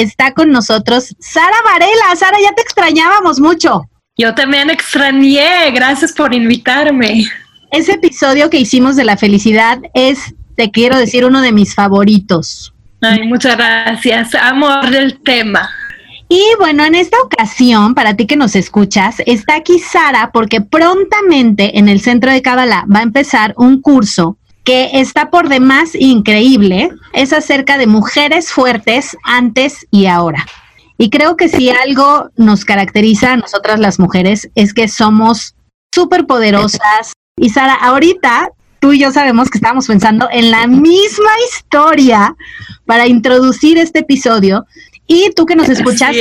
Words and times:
está 0.00 0.32
con 0.32 0.50
nosotros 0.50 1.14
Sara 1.18 1.56
Varela. 1.64 2.16
Sara, 2.16 2.38
ya 2.42 2.52
te 2.54 2.62
extrañábamos 2.62 3.40
mucho. 3.40 3.82
Yo 4.16 4.34
también 4.34 4.70
extrañé, 4.70 5.70
gracias 5.72 6.12
por 6.12 6.34
invitarme. 6.34 7.24
Ese 7.70 7.92
episodio 7.92 8.50
que 8.50 8.58
hicimos 8.58 8.96
de 8.96 9.04
la 9.04 9.16
felicidad 9.16 9.78
es, 9.94 10.34
te 10.56 10.70
quiero 10.70 10.98
decir, 10.98 11.24
uno 11.24 11.40
de 11.40 11.52
mis 11.52 11.74
favoritos. 11.74 12.74
Ay, 13.00 13.26
muchas 13.26 13.56
gracias. 13.56 14.34
Amor 14.34 14.90
del 14.90 15.20
tema. 15.20 15.70
Y 16.28 16.42
bueno, 16.58 16.84
en 16.84 16.94
esta 16.94 17.16
ocasión, 17.22 17.94
para 17.94 18.14
ti 18.14 18.26
que 18.26 18.36
nos 18.36 18.54
escuchas, 18.54 19.16
está 19.26 19.56
aquí 19.56 19.78
Sara 19.78 20.30
porque 20.32 20.60
prontamente 20.60 21.78
en 21.78 21.88
el 21.88 22.00
Centro 22.00 22.30
de 22.30 22.42
Kabbalah 22.42 22.84
va 22.94 23.00
a 23.00 23.04
empezar 23.04 23.52
un 23.56 23.80
curso 23.80 24.36
que 24.64 24.90
está 25.00 25.30
por 25.30 25.48
demás 25.48 25.94
increíble, 25.94 26.90
es 27.12 27.32
acerca 27.32 27.78
de 27.78 27.86
mujeres 27.86 28.50
fuertes 28.50 29.16
antes 29.24 29.86
y 29.90 30.06
ahora. 30.06 30.46
Y 30.98 31.08
creo 31.08 31.36
que 31.36 31.48
si 31.48 31.70
algo 31.70 32.28
nos 32.36 32.64
caracteriza 32.64 33.32
a 33.32 33.36
nosotras 33.36 33.80
las 33.80 33.98
mujeres 33.98 34.50
es 34.54 34.74
que 34.74 34.86
somos 34.86 35.54
súper 35.94 36.26
poderosas. 36.26 37.14
Y 37.36 37.48
Sara, 37.48 37.74
ahorita 37.74 38.50
tú 38.80 38.92
y 38.92 38.98
yo 38.98 39.10
sabemos 39.10 39.48
que 39.48 39.58
estamos 39.58 39.86
pensando 39.86 40.28
en 40.30 40.50
la 40.50 40.66
misma 40.66 41.30
historia 41.48 42.36
para 42.86 43.06
introducir 43.06 43.78
este 43.78 44.00
episodio. 44.00 44.66
Y 45.12 45.32
tú 45.34 45.44
que 45.44 45.56
nos 45.56 45.68
escuchas, 45.68 46.14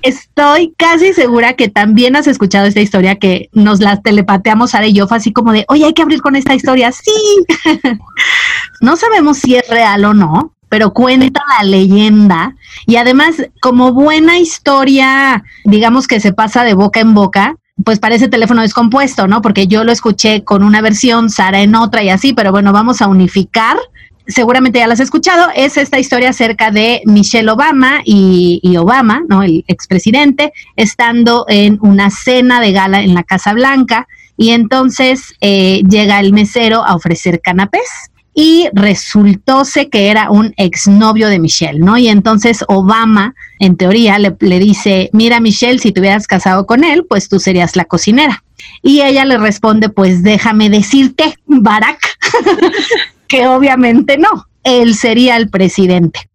estoy 0.00 0.72
casi 0.78 1.12
segura 1.12 1.52
que 1.52 1.68
también 1.68 2.16
has 2.16 2.26
escuchado 2.26 2.64
esta 2.64 2.80
historia 2.80 3.16
que 3.16 3.50
nos 3.52 3.80
la 3.80 4.00
telepateamos 4.00 4.70
Sara 4.70 4.86
y 4.86 4.94
yo, 4.94 5.06
fue 5.06 5.18
así 5.18 5.30
como 5.30 5.52
de, 5.52 5.66
oye, 5.68 5.84
hay 5.84 5.92
que 5.92 6.00
abrir 6.00 6.22
con 6.22 6.36
esta 6.36 6.54
historia. 6.54 6.90
Sí. 6.90 7.12
no 8.80 8.96
sabemos 8.96 9.36
si 9.36 9.56
es 9.56 9.68
real 9.68 10.06
o 10.06 10.14
no, 10.14 10.54
pero 10.70 10.94
cuenta 10.94 11.42
la 11.58 11.64
leyenda. 11.64 12.54
Y 12.86 12.96
además, 12.96 13.34
como 13.60 13.92
buena 13.92 14.38
historia, 14.38 15.44
digamos 15.66 16.06
que 16.06 16.18
se 16.18 16.32
pasa 16.32 16.64
de 16.64 16.72
boca 16.72 17.00
en 17.00 17.12
boca, 17.12 17.56
pues 17.84 17.98
parece 17.98 18.28
teléfono 18.28 18.62
descompuesto, 18.62 19.26
¿no? 19.26 19.42
Porque 19.42 19.66
yo 19.66 19.84
lo 19.84 19.92
escuché 19.92 20.44
con 20.44 20.62
una 20.62 20.80
versión, 20.80 21.28
Sara 21.28 21.60
en 21.60 21.74
otra 21.74 22.02
y 22.02 22.08
así, 22.08 22.32
pero 22.32 22.52
bueno, 22.52 22.72
vamos 22.72 23.02
a 23.02 23.06
unificar 23.08 23.76
seguramente 24.30 24.78
ya 24.78 24.86
las 24.86 25.00
has 25.00 25.04
escuchado, 25.04 25.48
es 25.54 25.76
esta 25.76 25.98
historia 25.98 26.30
acerca 26.30 26.70
de 26.70 27.02
Michelle 27.04 27.50
Obama 27.50 28.00
y, 28.04 28.76
Obama, 28.76 29.22
¿no? 29.28 29.42
El 29.42 29.64
expresidente, 29.68 30.52
estando 30.76 31.44
en 31.48 31.78
una 31.82 32.10
cena 32.10 32.60
de 32.60 32.72
gala 32.72 33.02
en 33.02 33.14
la 33.14 33.24
Casa 33.24 33.52
Blanca 33.52 34.08
y 34.36 34.50
entonces 34.50 35.34
eh, 35.40 35.82
llega 35.88 36.20
el 36.20 36.32
mesero 36.32 36.84
a 36.84 36.94
ofrecer 36.94 37.40
canapés 37.40 38.10
y 38.34 38.68
resultóse 38.72 39.90
que 39.90 40.08
era 40.08 40.30
un 40.30 40.54
exnovio 40.56 41.28
de 41.28 41.38
Michelle, 41.38 41.80
¿no? 41.80 41.98
Y 41.98 42.08
entonces 42.08 42.64
Obama, 42.68 43.34
en 43.58 43.76
teoría, 43.76 44.18
le, 44.18 44.34
le, 44.40 44.58
dice, 44.58 45.10
mira 45.12 45.40
Michelle, 45.40 45.78
si 45.78 45.92
te 45.92 46.00
hubieras 46.00 46.26
casado 46.26 46.64
con 46.64 46.84
él, 46.84 47.04
pues 47.08 47.28
tú 47.28 47.38
serías 47.40 47.76
la 47.76 47.84
cocinera. 47.84 48.42
Y 48.82 49.02
ella 49.02 49.24
le 49.24 49.36
responde, 49.36 49.88
pues 49.88 50.22
déjame 50.22 50.70
decirte, 50.70 51.34
Barack, 51.46 51.98
que 53.30 53.46
obviamente 53.46 54.18
no, 54.18 54.48
él 54.64 54.96
sería 54.96 55.36
el 55.36 55.48
presidente. 55.48 56.28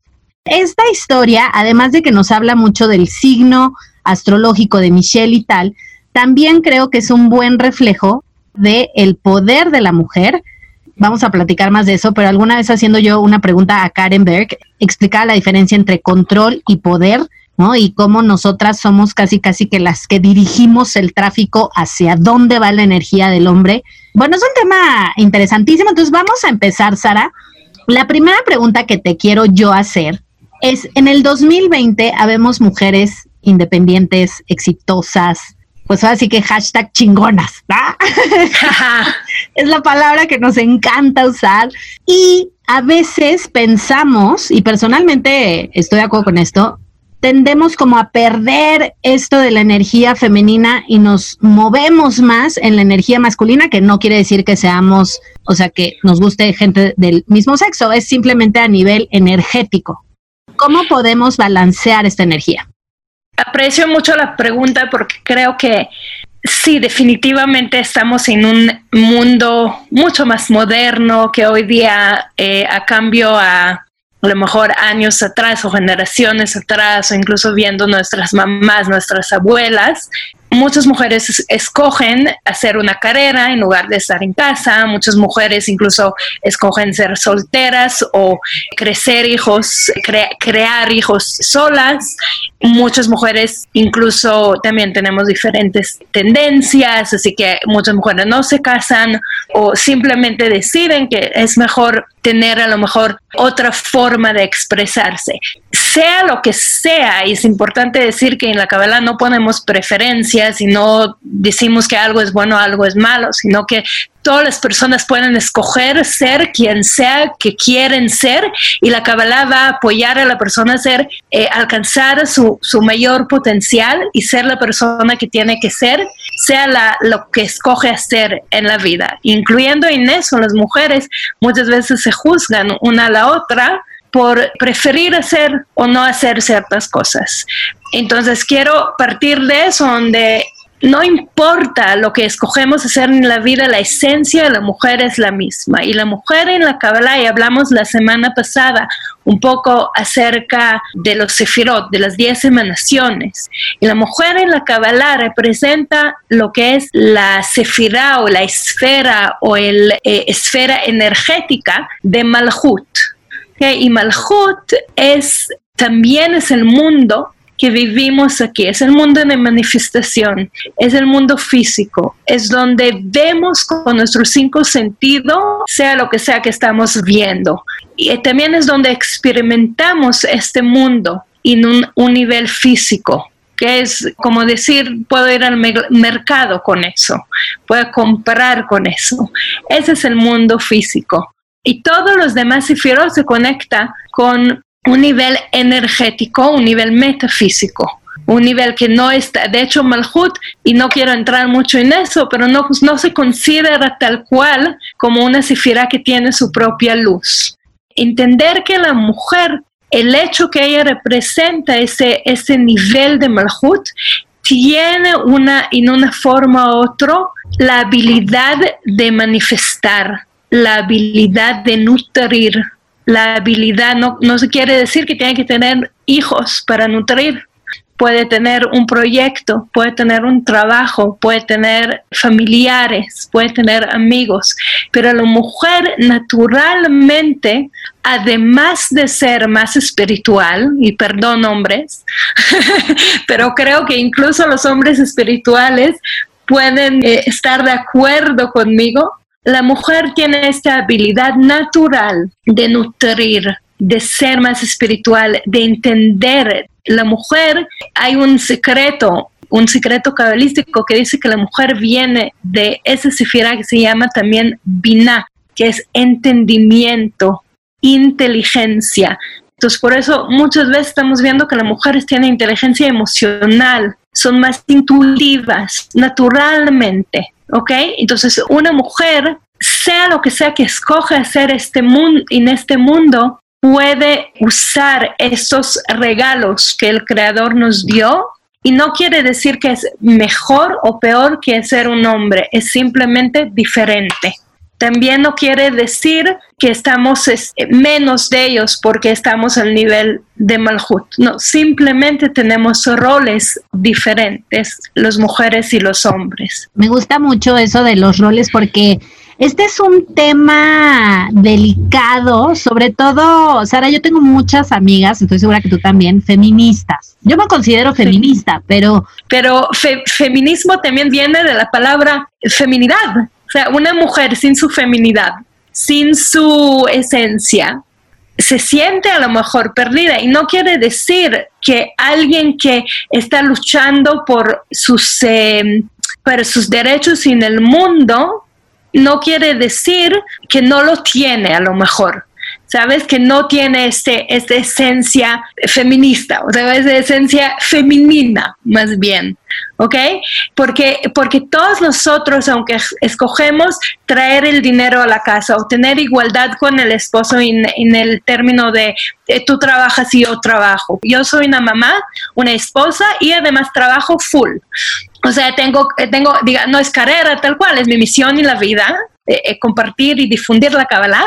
Esta 0.45 0.83
historia, 0.89 1.43
además 1.53 1.91
de 1.91 2.01
que 2.01 2.11
nos 2.11 2.31
habla 2.31 2.55
mucho 2.55 2.87
del 2.87 3.09
signo 3.09 3.73
astrológico 4.05 4.77
de 4.77 4.91
Michelle 4.91 5.35
y 5.35 5.43
tal, 5.43 5.75
también 6.13 6.61
creo 6.61 6.89
que 6.89 6.99
es 6.99 7.11
un 7.11 7.29
buen 7.29 7.59
reflejo 7.59 8.23
de 8.53 8.89
el 8.95 9.17
poder 9.17 9.71
de 9.71 9.81
la 9.81 9.91
mujer. 9.91 10.41
Vamos 10.95 11.23
a 11.23 11.31
platicar 11.31 11.69
más 11.69 11.85
de 11.85 11.95
eso, 11.95 12.13
pero 12.13 12.29
alguna 12.29 12.55
vez 12.55 12.69
haciendo 12.69 12.97
yo 12.97 13.19
una 13.19 13.41
pregunta 13.41 13.83
a 13.83 13.89
Karen 13.89 14.23
Berg, 14.23 14.57
explicaba 14.79 15.25
la 15.25 15.33
diferencia 15.33 15.75
entre 15.75 15.99
control 15.99 16.63
y 16.65 16.77
poder, 16.77 17.27
¿no? 17.57 17.75
Y 17.75 17.91
cómo 17.91 18.21
nosotras 18.21 18.79
somos 18.79 19.13
casi 19.13 19.41
casi 19.41 19.67
que 19.67 19.79
las 19.79 20.07
que 20.07 20.21
dirigimos 20.21 20.95
el 20.95 21.13
tráfico 21.13 21.71
hacia 21.75 22.15
dónde 22.15 22.57
va 22.59 22.71
la 22.71 22.83
energía 22.83 23.27
del 23.27 23.47
hombre 23.47 23.83
bueno, 24.15 24.35
es 24.37 24.41
un 24.41 24.49
tema 24.55 25.13
interesantísimo. 25.17 25.89
Entonces 25.89 26.11
vamos 26.11 26.43
a 26.43 26.49
empezar, 26.49 26.97
Sara. 26.97 27.31
La 27.87 28.07
primera 28.07 28.37
pregunta 28.45 28.85
que 28.85 28.97
te 28.97 29.17
quiero 29.17 29.45
yo 29.45 29.71
hacer 29.71 30.23
es, 30.61 30.89
en 30.95 31.07
el 31.07 31.21
2020 31.21 32.13
habemos 32.17 32.59
mujeres 32.61 33.29
independientes, 33.41 34.43
exitosas, 34.47 35.39
pues 35.85 36.03
ahora 36.03 36.15
sí 36.15 36.27
que 36.27 36.41
hashtag 36.41 36.91
chingonas, 36.93 37.63
es 39.55 39.67
la 39.67 39.81
palabra 39.81 40.25
que 40.25 40.39
nos 40.39 40.57
encanta 40.57 41.27
usar. 41.27 41.69
Y 42.07 42.49
a 42.67 42.81
veces 42.81 43.47
pensamos, 43.47 44.49
y 44.49 44.61
personalmente 44.61 45.69
estoy 45.73 45.99
de 45.99 46.05
acuerdo 46.05 46.25
con 46.25 46.37
esto, 46.37 46.79
tendemos 47.25 47.75
como 47.75 47.97
a 47.97 48.11
perder 48.11 48.93
esto 49.01 49.39
de 49.39 49.49
la 49.49 49.61
energía 49.61 50.13
femenina 50.13 50.83
y 50.87 50.99
nos 50.99 51.39
movemos 51.41 52.19
más 52.19 52.57
en 52.57 52.75
la 52.75 52.83
energía 52.83 53.19
masculina, 53.19 53.67
que 53.67 53.81
no 53.81 53.97
quiere 53.97 54.17
decir 54.17 54.45
que 54.45 54.55
seamos, 54.55 55.19
o 55.43 55.55
sea, 55.55 55.69
que 55.69 55.97
nos 56.03 56.21
guste 56.21 56.53
gente 56.53 56.93
del 56.97 57.23
mismo 57.25 57.57
sexo, 57.57 57.91
es 57.91 58.07
simplemente 58.07 58.59
a 58.59 58.67
nivel 58.67 59.07
energético. 59.09 60.05
¿Cómo 60.55 60.83
podemos 60.87 61.35
balancear 61.35 62.05
esta 62.05 62.21
energía? 62.21 62.69
Aprecio 63.37 63.87
mucho 63.87 64.15
la 64.15 64.35
pregunta 64.35 64.87
porque 64.91 65.15
creo 65.23 65.57
que 65.57 65.87
sí, 66.43 66.77
definitivamente 66.77 67.79
estamos 67.79 68.29
en 68.29 68.45
un 68.45 68.85
mundo 68.91 69.79
mucho 69.89 70.27
más 70.27 70.51
moderno 70.51 71.31
que 71.31 71.47
hoy 71.47 71.63
día 71.63 72.31
eh, 72.37 72.67
a 72.69 72.85
cambio 72.85 73.35
a 73.35 73.84
a 74.25 74.29
lo 74.29 74.35
mejor 74.35 74.71
años 74.77 75.21
atrás 75.21 75.63
o 75.65 75.69
generaciones 75.69 76.55
atrás 76.55 77.11
o 77.11 77.15
incluso 77.15 77.53
viendo 77.53 77.87
nuestras 77.87 78.33
mamás, 78.33 78.89
nuestras 78.89 79.31
abuelas, 79.31 80.09
muchas 80.49 80.87
mujeres 80.87 81.45
escogen 81.47 82.29
hacer 82.43 82.77
una 82.77 82.95
carrera 82.95 83.51
en 83.51 83.59
lugar 83.59 83.87
de 83.87 83.97
estar 83.97 84.23
en 84.23 84.33
casa, 84.33 84.85
muchas 84.85 85.15
mujeres 85.15 85.67
incluso 85.69 86.15
escogen 86.41 86.93
ser 86.93 87.17
solteras 87.17 88.05
o 88.13 88.39
crecer 88.75 89.27
hijos, 89.27 89.91
crear 90.39 90.91
hijos 90.91 91.37
solas. 91.41 92.15
Muchas 92.61 93.07
mujeres 93.07 93.67
incluso 93.73 94.55
también 94.63 94.93
tenemos 94.93 95.27
diferentes 95.27 95.99
tendencias, 96.11 97.13
así 97.13 97.35
que 97.35 97.59
muchas 97.67 97.93
mujeres 97.93 98.25
no 98.25 98.41
se 98.41 98.61
casan 98.61 99.21
o 99.53 99.75
simplemente 99.75 100.49
deciden 100.49 101.07
que 101.07 101.31
es 101.35 101.57
mejor 101.57 102.05
tener 102.21 102.59
a 102.59 102.67
lo 102.67 102.77
mejor 102.77 103.19
otra 103.37 103.71
forma 103.71 104.33
de 104.33 104.43
expresarse. 104.43 105.39
Sea 105.95 106.25
lo 106.25 106.41
que 106.41 106.51
sea, 106.51 107.25
y 107.25 107.31
es 107.31 107.45
importante 107.45 107.99
decir 107.99 108.37
que 108.37 108.49
en 108.49 108.57
la 108.57 108.67
Kabbalah 108.67 108.99
no 108.99 109.15
ponemos 109.15 109.61
preferencias 109.61 110.59
y 110.59 110.65
no 110.65 111.17
decimos 111.21 111.87
que 111.87 111.95
algo 111.95 112.19
es 112.19 112.33
bueno 112.33 112.57
algo 112.57 112.85
es 112.85 112.97
malo, 112.97 113.31
sino 113.31 113.65
que 113.65 113.81
todas 114.21 114.43
las 114.43 114.59
personas 114.59 115.05
pueden 115.05 115.37
escoger 115.37 116.03
ser 116.03 116.51
quien 116.51 116.83
sea 116.83 117.31
que 117.39 117.55
quieren 117.55 118.09
ser 118.09 118.43
y 118.81 118.89
la 118.89 119.03
Kabbalah 119.03 119.45
va 119.45 119.67
a 119.67 119.69
apoyar 119.69 120.19
a 120.19 120.25
la 120.25 120.37
persona 120.37 120.73
a 120.73 120.77
ser, 120.79 121.07
eh, 121.31 121.47
alcanzar 121.49 122.27
su, 122.27 122.59
su, 122.61 122.81
mayor 122.81 123.29
potencial 123.29 124.01
y 124.11 124.23
ser 124.23 124.43
la 124.43 124.59
persona 124.59 125.15
que 125.15 125.27
tiene 125.27 125.59
que 125.61 125.69
ser, 125.69 126.05
sea 126.45 126.67
la, 126.67 126.97
lo 126.99 127.29
que 127.31 127.43
escoge 127.43 127.89
hacer 127.89 128.41
en 128.51 128.65
la 128.65 128.77
vida, 128.77 129.17
incluyendo 129.21 129.87
en 129.87 130.09
eso 130.09 130.39
las 130.39 130.53
mujeres 130.53 131.07
muchas 131.39 131.69
veces 131.69 132.01
se 132.01 132.11
juzgan 132.11 132.67
una 132.81 133.05
a 133.05 133.11
la 133.11 133.27
otra 133.27 133.81
por 134.15 134.49
preferir 134.57 135.13
hacer 135.13 135.65
o 135.73 135.87
no 135.87 136.01
hacer 136.01 136.41
ciertas 136.41 136.87
cosas. 136.87 137.45
Entonces 137.91 138.45
quiero 138.45 138.93
partir 138.97 139.41
de 139.41 139.65
eso 139.65 139.85
donde 139.85 140.45
no 140.81 141.03
importa 141.03 141.97
lo 141.97 142.13
que 142.13 142.23
escogemos 142.23 142.85
hacer 142.85 143.09
en 143.09 143.27
la 143.27 143.39
vida, 143.39 143.67
la 143.67 143.79
esencia 143.79 144.43
de 144.43 144.51
la 144.51 144.61
mujer 144.61 145.01
es 145.01 145.17
la 145.17 145.31
misma. 145.31 145.83
Y 145.83 145.91
la 145.91 146.05
mujer 146.05 146.47
en 146.47 146.63
la 146.63 146.77
Kabbalah, 146.77 147.19
y 147.19 147.25
hablamos 147.25 147.71
la 147.71 147.83
semana 147.83 148.33
pasada 148.33 148.87
un 149.25 149.41
poco 149.41 149.91
acerca 149.93 150.81
de 150.93 151.15
los 151.15 151.33
sefirot, 151.33 151.89
de 151.91 151.99
las 151.99 152.15
diez 152.15 152.45
emanaciones. 152.45 153.49
Y 153.81 153.85
la 153.85 153.95
mujer 153.95 154.37
en 154.37 154.49
la 154.49 154.63
Kabbalah 154.63 155.17
representa 155.17 156.15
lo 156.29 156.53
que 156.53 156.75
es 156.75 156.87
la 156.93 157.43
sefirá 157.43 158.21
o 158.21 158.29
la 158.29 158.43
esfera 158.43 159.39
o 159.41 159.57
el 159.57 159.91
eh, 160.05 160.23
esfera 160.27 160.85
energética 160.85 161.89
de 162.01 162.23
Malhut. 162.23 162.87
Y 163.59 163.89
Malhut 163.89 164.73
es, 164.95 165.47
también 165.75 166.35
es 166.35 166.51
el 166.51 166.65
mundo 166.65 167.29
que 167.57 167.69
vivimos 167.69 168.41
aquí, 168.41 168.67
es 168.67 168.81
el 168.81 168.91
mundo 168.91 169.23
de 169.23 169.37
manifestación, 169.37 170.51
es 170.77 170.93
el 170.93 171.05
mundo 171.05 171.37
físico, 171.37 172.17
es 172.25 172.49
donde 172.49 172.99
vemos 173.01 173.63
con 173.63 173.97
nuestros 173.97 174.29
cinco 174.31 174.63
sentidos, 174.65 175.37
sea 175.67 175.95
lo 175.95 176.09
que 176.09 176.19
sea 176.19 176.41
que 176.41 176.49
estamos 176.49 177.01
viendo. 177.03 177.63
Y 177.95 178.15
también 178.17 178.55
es 178.55 178.65
donde 178.65 178.91
experimentamos 178.91 180.25
este 180.25 180.61
mundo 180.61 181.23
en 181.43 181.65
un, 181.65 181.87
un 181.95 182.13
nivel 182.13 182.47
físico 182.49 183.29
que 183.55 183.79
es 183.79 184.13
como 184.17 184.43
decir, 184.43 185.05
puedo 185.07 185.31
ir 185.31 185.43
al 185.43 185.55
mercado 185.89 186.61
con 186.61 186.83
eso, 186.83 187.25
puedo 187.65 187.89
comprar 187.91 188.67
con 188.67 188.85
eso. 188.85 189.31
Ese 189.69 189.93
es 189.93 190.03
el 190.03 190.15
mundo 190.15 190.59
físico. 190.59 191.34
Y 191.65 191.81
todos 191.81 192.15
los 192.15 192.33
demás 192.35 192.67
sefirot 192.67 193.09
se 193.09 193.25
conecta 193.25 193.93
con 194.11 194.63
un 194.85 195.01
nivel 195.01 195.35
energético, 195.51 196.51
un 196.51 196.63
nivel 196.63 196.91
metafísico, 196.91 198.01
un 198.27 198.43
nivel 198.43 198.75
que 198.75 198.87
no 198.87 199.09
está, 199.09 199.47
de 199.47 199.61
hecho 199.61 199.83
Malhut, 199.83 200.37
y 200.63 200.75
no 200.75 200.89
quiero 200.89 201.11
entrar 201.11 201.47
mucho 201.47 201.79
en 201.79 201.91
eso, 201.91 202.29
pero 202.29 202.47
no, 202.47 202.67
no 202.81 202.97
se 202.99 203.13
considera 203.13 203.97
tal 203.99 204.25
cual 204.25 204.77
como 204.95 205.25
una 205.25 205.41
sefira 205.41 205.87
que 205.87 205.97
tiene 205.97 206.31
su 206.31 206.51
propia 206.51 206.95
luz. 206.95 207.57
Entender 207.95 208.63
que 208.63 208.77
la 208.77 208.93
mujer, 208.93 209.63
el 209.89 210.13
hecho 210.13 210.51
que 210.51 210.63
ella 210.63 210.83
representa 210.83 211.77
ese, 211.77 212.21
ese 212.25 212.59
nivel 212.59 213.17
de 213.17 213.29
Malhut, 213.29 213.87
tiene 214.43 215.15
una, 215.15 215.67
en 215.71 215.89
una 215.89 216.11
forma 216.11 216.69
u 216.69 216.83
otra, 216.83 217.15
la 217.57 217.79
habilidad 217.79 218.57
de 218.83 219.11
manifestar, 219.11 220.27
la 220.49 220.75
habilidad 220.75 221.63
de 221.63 221.77
nutrir, 221.77 222.61
la 223.05 223.35
habilidad, 223.35 223.95
no, 223.95 224.17
no 224.21 224.37
se 224.37 224.49
quiere 224.49 224.77
decir 224.77 225.05
que 225.05 225.15
tiene 225.15 225.33
que 225.33 225.43
tener 225.43 225.91
hijos 226.05 226.63
para 226.65 226.87
nutrir, 226.87 227.43
puede 227.97 228.25
tener 228.25 228.67
un 228.73 228.85
proyecto, 228.85 229.69
puede 229.73 229.91
tener 229.93 230.25
un 230.25 230.43
trabajo, 230.43 231.17
puede 231.19 231.41
tener 231.41 232.03
familiares, 232.11 233.29
puede 233.31 233.49
tener 233.49 233.89
amigos, 233.93 234.55
pero 234.91 235.13
la 235.13 235.23
mujer 235.23 235.95
naturalmente, 235.99 237.69
además 238.03 238.87
de 238.89 239.07
ser 239.07 239.47
más 239.47 239.77
espiritual, 239.77 240.73
y 240.79 240.91
perdón 240.93 241.45
hombres, 241.45 242.03
pero 243.27 243.53
creo 243.53 243.85
que 243.85 243.95
incluso 243.97 244.45
los 244.47 244.65
hombres 244.65 244.99
espirituales 244.99 245.95
pueden 246.47 247.03
eh, 247.03 247.23
estar 247.25 247.63
de 247.63 247.71
acuerdo 247.71 248.51
conmigo, 248.51 249.11
la 249.45 249.61
mujer 249.61 250.13
tiene 250.15 250.49
esta 250.49 250.79
habilidad 250.79 251.35
natural 251.35 252.31
de 252.45 252.67
nutrir, 252.67 253.55
de 253.77 253.99
ser 253.99 254.41
más 254.41 254.63
espiritual, 254.63 255.41
de 255.45 255.63
entender. 255.63 256.67
La 256.83 257.03
mujer, 257.03 257.67
hay 257.93 258.15
un 258.15 258.39
secreto, 258.39 259.29
un 259.49 259.67
secreto 259.67 260.15
cabalístico 260.15 260.83
que 260.83 260.95
dice 260.95 261.19
que 261.19 261.29
la 261.29 261.37
mujer 261.37 261.77
viene 261.77 262.33
de 262.41 262.81
esa 262.83 263.11
sefira 263.11 263.55
que 263.55 263.63
se 263.63 263.79
llama 263.79 264.07
también 264.07 264.59
Binah, 264.63 265.27
que 265.53 265.67
es 265.67 265.83
entendimiento, 265.93 267.43
inteligencia. 267.81 269.19
Entonces, 269.57 269.79
por 269.79 269.93
eso 269.93 270.25
muchas 270.27 270.67
veces 270.69 270.87
estamos 270.87 271.21
viendo 271.21 271.47
que 271.47 271.55
las 271.55 271.65
mujeres 271.65 272.07
tienen 272.07 272.31
inteligencia 272.31 272.87
emocional, 272.87 273.95
son 274.11 274.39
más 274.39 274.63
intuitivas 274.65 275.87
naturalmente. 275.93 277.34
¿Ok? 277.51 277.71
Entonces, 277.97 278.41
una 278.49 278.71
mujer, 278.71 279.37
sea 279.59 280.07
lo 280.07 280.21
que 280.21 280.31
sea 280.31 280.53
que 280.53 280.63
escoge 280.63 281.15
hacer 281.15 281.51
este 281.51 281.81
mundo, 281.81 282.23
en 282.29 282.47
este 282.47 282.77
mundo, 282.77 283.39
puede 283.59 284.31
usar 284.39 285.15
esos 285.17 285.79
regalos 285.87 286.75
que 286.77 286.87
el 286.87 287.03
Creador 287.03 287.55
nos 287.55 287.85
dio 287.85 288.27
y 288.61 288.71
no 288.71 288.93
quiere 288.93 289.23
decir 289.23 289.59
que 289.59 289.71
es 289.71 289.87
mejor 289.99 290.79
o 290.83 290.99
peor 290.99 291.39
que 291.39 291.61
ser 291.63 291.87
un 291.87 292.05
hombre, 292.05 292.49
es 292.51 292.71
simplemente 292.71 293.47
diferente. 293.51 294.35
También 294.77 295.21
no 295.21 295.35
quiere 295.35 295.71
decir 295.71 296.37
que 296.57 296.69
estamos 296.69 297.29
menos 297.69 298.29
de 298.29 298.45
ellos 298.45 298.79
porque 298.81 299.11
estamos 299.11 299.57
al 299.57 299.73
nivel 299.73 300.21
de 300.35 300.57
Malhut. 300.57 301.05
No, 301.17 301.39
simplemente 301.39 302.29
tenemos 302.29 302.85
roles 302.85 303.59
diferentes, 303.71 304.79
las 304.93 305.17
mujeres 305.17 305.73
y 305.73 305.79
los 305.79 306.05
hombres. 306.05 306.69
Me 306.75 306.87
gusta 306.87 307.19
mucho 307.19 307.57
eso 307.57 307.83
de 307.83 307.95
los 307.95 308.17
roles 308.17 308.49
porque 308.51 308.99
este 309.37 309.65
es 309.65 309.79
un 309.81 310.05
tema 310.13 311.27
delicado, 311.31 312.55
sobre 312.55 312.91
todo, 312.91 313.65
Sara, 313.65 313.89
yo 313.89 314.01
tengo 314.01 314.21
muchas 314.21 314.71
amigas, 314.71 315.21
estoy 315.21 315.39
segura 315.39 315.59
que 315.59 315.67
tú 315.67 315.77
también, 315.77 316.21
feministas. 316.21 317.17
Yo 317.21 317.35
me 317.35 317.45
considero 317.47 317.93
feminista, 317.93 318.61
pero... 318.65 319.05
Pero 319.27 319.67
feminismo 320.05 320.79
también 320.79 321.09
viene 321.09 321.43
de 321.43 321.53
la 321.53 321.69
palabra 321.69 322.29
feminidad 322.49 323.29
sea, 323.55 323.69
una 323.69 323.93
mujer 323.93 324.35
sin 324.35 324.55
su 324.55 324.69
feminidad, 324.69 325.33
sin 325.71 326.15
su 326.15 326.85
esencia, 326.91 327.81
se 328.37 328.59
siente 328.59 329.09
a 329.09 329.19
lo 329.19 329.29
mejor 329.29 329.73
perdida 329.73 330.19
y 330.19 330.27
no 330.27 330.45
quiere 330.45 330.77
decir 330.77 331.47
que 331.61 331.93
alguien 331.97 332.57
que 332.57 332.83
está 333.09 333.41
luchando 333.41 334.23
por 334.25 334.65
sus, 334.69 335.23
eh, 335.23 335.83
por 336.23 336.43
sus 336.43 336.69
derechos 336.69 337.25
en 337.25 337.43
el 337.43 337.61
mundo, 337.61 338.43
no 338.93 339.19
quiere 339.19 339.55
decir 339.55 340.13
que 340.49 340.61
no 340.61 340.83
lo 340.83 341.01
tiene 341.03 341.53
a 341.53 341.59
lo 341.59 341.73
mejor. 341.73 342.25
¿Sabes? 342.67 343.03
Que 343.05 343.19
no 343.19 343.47
tiene 343.47 343.87
este, 343.87 344.33
esta 344.33 344.55
esencia 344.55 345.43
feminista, 345.67 346.43
o 346.47 346.51
sea, 346.51 346.75
esa 346.75 346.97
esencia 346.97 347.55
femenina, 347.59 348.57
más 348.63 348.97
bien, 348.99 349.37
¿ok? 349.77 349.95
Porque, 350.55 350.99
porque 351.13 351.41
todos 351.41 351.81
nosotros, 351.81 352.49
aunque 352.49 352.77
escogemos 353.01 353.77
traer 354.05 354.45
el 354.45 354.61
dinero 354.61 355.01
a 355.01 355.07
la 355.07 355.19
casa 355.19 355.55
o 355.57 355.67
tener 355.67 355.99
igualdad 355.99 356.53
con 356.59 356.79
el 356.79 356.91
esposo 356.91 357.39
en, 357.39 357.65
en 357.77 357.95
el 357.95 358.21
término 358.23 358.71
de 358.71 358.95
tú 359.45 359.57
trabajas 359.59 360.13
y 360.13 360.23
yo 360.23 360.39
trabajo. 360.39 360.99
Yo 361.03 361.23
soy 361.23 361.47
una 361.47 361.61
mamá, 361.61 361.93
una 362.35 362.51
esposa 362.51 363.05
y 363.19 363.31
además 363.31 363.69
trabajo 363.73 364.17
full. 364.19 364.57
O 365.23 365.31
sea, 365.31 365.55
tengo, 365.55 365.87
tengo, 366.11 366.33
diga, 366.43 366.67
no 366.67 366.77
es 366.77 366.91
carrera 366.91 367.41
tal 367.41 367.57
cual, 367.57 367.77
es 367.79 367.87
mi 367.87 367.97
misión 367.97 368.37
en 368.37 368.45
la 368.45 368.55
vida, 368.55 368.95
eh, 369.27 369.41
eh, 369.43 369.59
compartir 369.59 370.19
y 370.19 370.27
difundir 370.27 370.71
la 370.73 370.85
Kabbalah, 370.85 371.25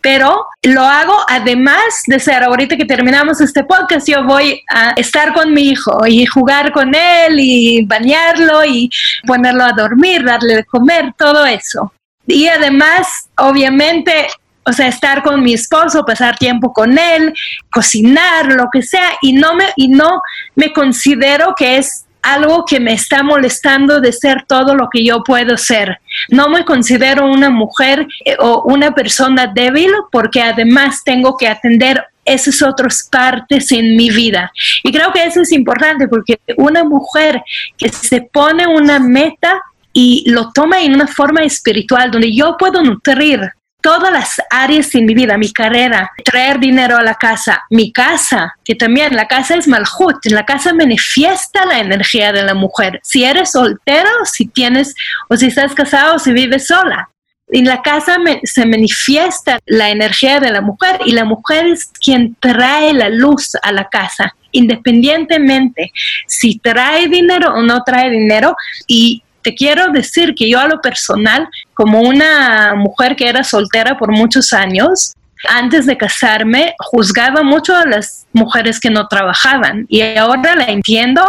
pero 0.00 0.46
lo 0.62 0.82
hago 0.82 1.16
además 1.28 2.02
de 2.06 2.18
ser, 2.18 2.42
ahorita 2.42 2.76
que 2.76 2.84
terminamos 2.84 3.40
este 3.40 3.62
podcast, 3.62 4.08
yo 4.08 4.24
voy 4.24 4.62
a 4.68 4.90
estar 4.92 5.32
con 5.32 5.54
mi 5.54 5.70
hijo 5.70 6.06
y 6.06 6.26
jugar 6.26 6.72
con 6.72 6.94
él 6.94 7.38
y 7.38 7.84
bañarlo 7.84 8.64
y 8.64 8.90
ponerlo 9.26 9.64
a 9.64 9.72
dormir, 9.72 10.24
darle 10.24 10.56
de 10.56 10.64
comer, 10.64 11.14
todo 11.16 11.46
eso. 11.46 11.92
Y 12.26 12.48
además, 12.48 13.28
obviamente, 13.38 14.26
o 14.64 14.72
sea, 14.72 14.88
estar 14.88 15.22
con 15.22 15.42
mi 15.42 15.54
esposo, 15.54 16.04
pasar 16.04 16.36
tiempo 16.36 16.72
con 16.72 16.98
él, 16.98 17.32
cocinar, 17.70 18.46
lo 18.46 18.68
que 18.72 18.82
sea, 18.82 19.12
y 19.22 19.34
no 19.34 19.54
me, 19.54 19.66
y 19.76 19.86
no 19.86 20.20
me 20.56 20.72
considero 20.72 21.54
que 21.56 21.76
es 21.76 22.05
algo 22.26 22.64
que 22.64 22.80
me 22.80 22.92
está 22.92 23.22
molestando 23.22 24.00
de 24.00 24.12
ser 24.12 24.44
todo 24.46 24.74
lo 24.74 24.88
que 24.90 25.04
yo 25.04 25.22
puedo 25.22 25.56
ser. 25.56 26.00
No 26.28 26.48
me 26.48 26.64
considero 26.64 27.30
una 27.30 27.50
mujer 27.50 28.06
eh, 28.24 28.36
o 28.38 28.62
una 28.64 28.92
persona 28.94 29.46
débil 29.46 29.92
porque 30.10 30.42
además 30.42 31.02
tengo 31.04 31.36
que 31.36 31.46
atender 31.46 32.04
esas 32.24 32.60
otras 32.62 33.08
partes 33.10 33.70
en 33.70 33.96
mi 33.96 34.10
vida. 34.10 34.50
Y 34.82 34.92
creo 34.92 35.12
que 35.12 35.24
eso 35.24 35.40
es 35.40 35.52
importante 35.52 36.08
porque 36.08 36.40
una 36.56 36.82
mujer 36.82 37.42
que 37.78 37.88
se 37.90 38.22
pone 38.22 38.66
una 38.66 38.98
meta 38.98 39.62
y 39.92 40.24
lo 40.28 40.50
toma 40.52 40.82
en 40.82 40.94
una 40.94 41.06
forma 41.06 41.44
espiritual 41.44 42.10
donde 42.10 42.34
yo 42.34 42.56
puedo 42.58 42.82
nutrir 42.82 43.40
todas 43.80 44.12
las 44.12 44.40
áreas 44.50 44.94
en 44.94 45.06
mi 45.06 45.14
vida, 45.14 45.38
mi 45.38 45.52
carrera, 45.52 46.10
traer 46.24 46.58
dinero 46.58 46.96
a 46.96 47.02
la 47.02 47.14
casa, 47.14 47.62
mi 47.70 47.92
casa, 47.92 48.54
que 48.64 48.74
también 48.74 49.14
la 49.14 49.28
casa 49.28 49.56
es 49.56 49.68
malhut, 49.68 50.24
en 50.24 50.34
la 50.34 50.44
casa 50.44 50.74
manifiesta 50.74 51.64
la 51.66 51.78
energía 51.78 52.32
de 52.32 52.42
la 52.42 52.54
mujer. 52.54 53.00
Si 53.02 53.24
eres 53.24 53.52
soltero, 53.52 54.10
si 54.24 54.46
tienes, 54.46 54.94
o 55.28 55.36
si 55.36 55.46
estás 55.46 55.74
casado, 55.74 56.16
o 56.16 56.18
si 56.18 56.32
vives 56.32 56.66
sola. 56.66 57.08
En 57.48 57.64
la 57.64 57.80
casa 57.80 58.16
se 58.42 58.66
manifiesta 58.66 59.60
la 59.66 59.90
energía 59.90 60.40
de 60.40 60.50
la 60.50 60.60
mujer 60.60 60.98
y 61.04 61.12
la 61.12 61.24
mujer 61.24 61.68
es 61.68 61.86
quien 62.04 62.36
trae 62.40 62.92
la 62.92 63.08
luz 63.08 63.52
a 63.62 63.70
la 63.70 63.88
casa, 63.88 64.34
independientemente 64.50 65.92
si 66.26 66.58
trae 66.58 67.06
dinero 67.06 67.54
o 67.54 67.62
no 67.62 67.84
trae 67.84 68.10
dinero. 68.10 68.56
Y 68.88 69.22
te 69.46 69.54
quiero 69.54 69.92
decir 69.92 70.34
que 70.34 70.50
yo 70.50 70.58
a 70.58 70.66
lo 70.66 70.80
personal, 70.80 71.48
como 71.72 72.00
una 72.00 72.74
mujer 72.74 73.14
que 73.14 73.28
era 73.28 73.44
soltera 73.44 73.96
por 73.96 74.10
muchos 74.10 74.52
años, 74.52 75.14
antes 75.48 75.86
de 75.86 75.96
casarme, 75.96 76.74
juzgaba 76.80 77.44
mucho 77.44 77.76
a 77.76 77.86
las 77.86 78.26
mujeres 78.32 78.80
que 78.80 78.90
no 78.90 79.06
trabajaban 79.06 79.86
y 79.88 80.02
ahora 80.02 80.56
la 80.56 80.64
entiendo 80.64 81.22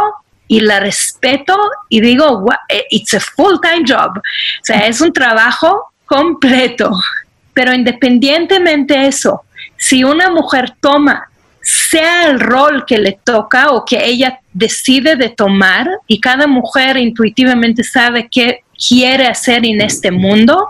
y 0.48 0.62
la 0.62 0.80
respeto 0.80 1.56
y 1.90 2.02
digo, 2.02 2.44
eh, 2.70 2.86
it's 2.90 3.14
a 3.14 3.20
full-time 3.20 3.84
job. 3.88 4.18
O 4.18 4.64
sea, 4.64 4.88
es 4.88 5.00
un 5.00 5.14
trabajo 5.14 5.94
completo. 6.08 6.90
Pero 7.54 7.72
independientemente 7.72 8.98
de 8.98 9.10
eso, 9.10 9.44
si 9.78 10.04
una 10.04 10.32
mujer 10.32 10.74
toma 10.82 11.30
sea 11.68 12.30
el 12.30 12.40
rol 12.40 12.86
que 12.86 12.98
le 12.98 13.20
toca 13.24 13.72
o 13.72 13.84
que 13.84 14.06
ella 14.06 14.40
decide 14.54 15.18
de 15.18 15.30
tomar 15.30 15.86
y 16.08 16.22
cada 16.22 16.48
mujer 16.48 16.96
intuitivamente 16.96 17.84
sabe 17.84 18.30
qué 18.32 18.62
quiere 18.88 19.28
hacer 19.28 19.66
en 19.66 19.82
este 19.82 20.10
mundo, 20.12 20.70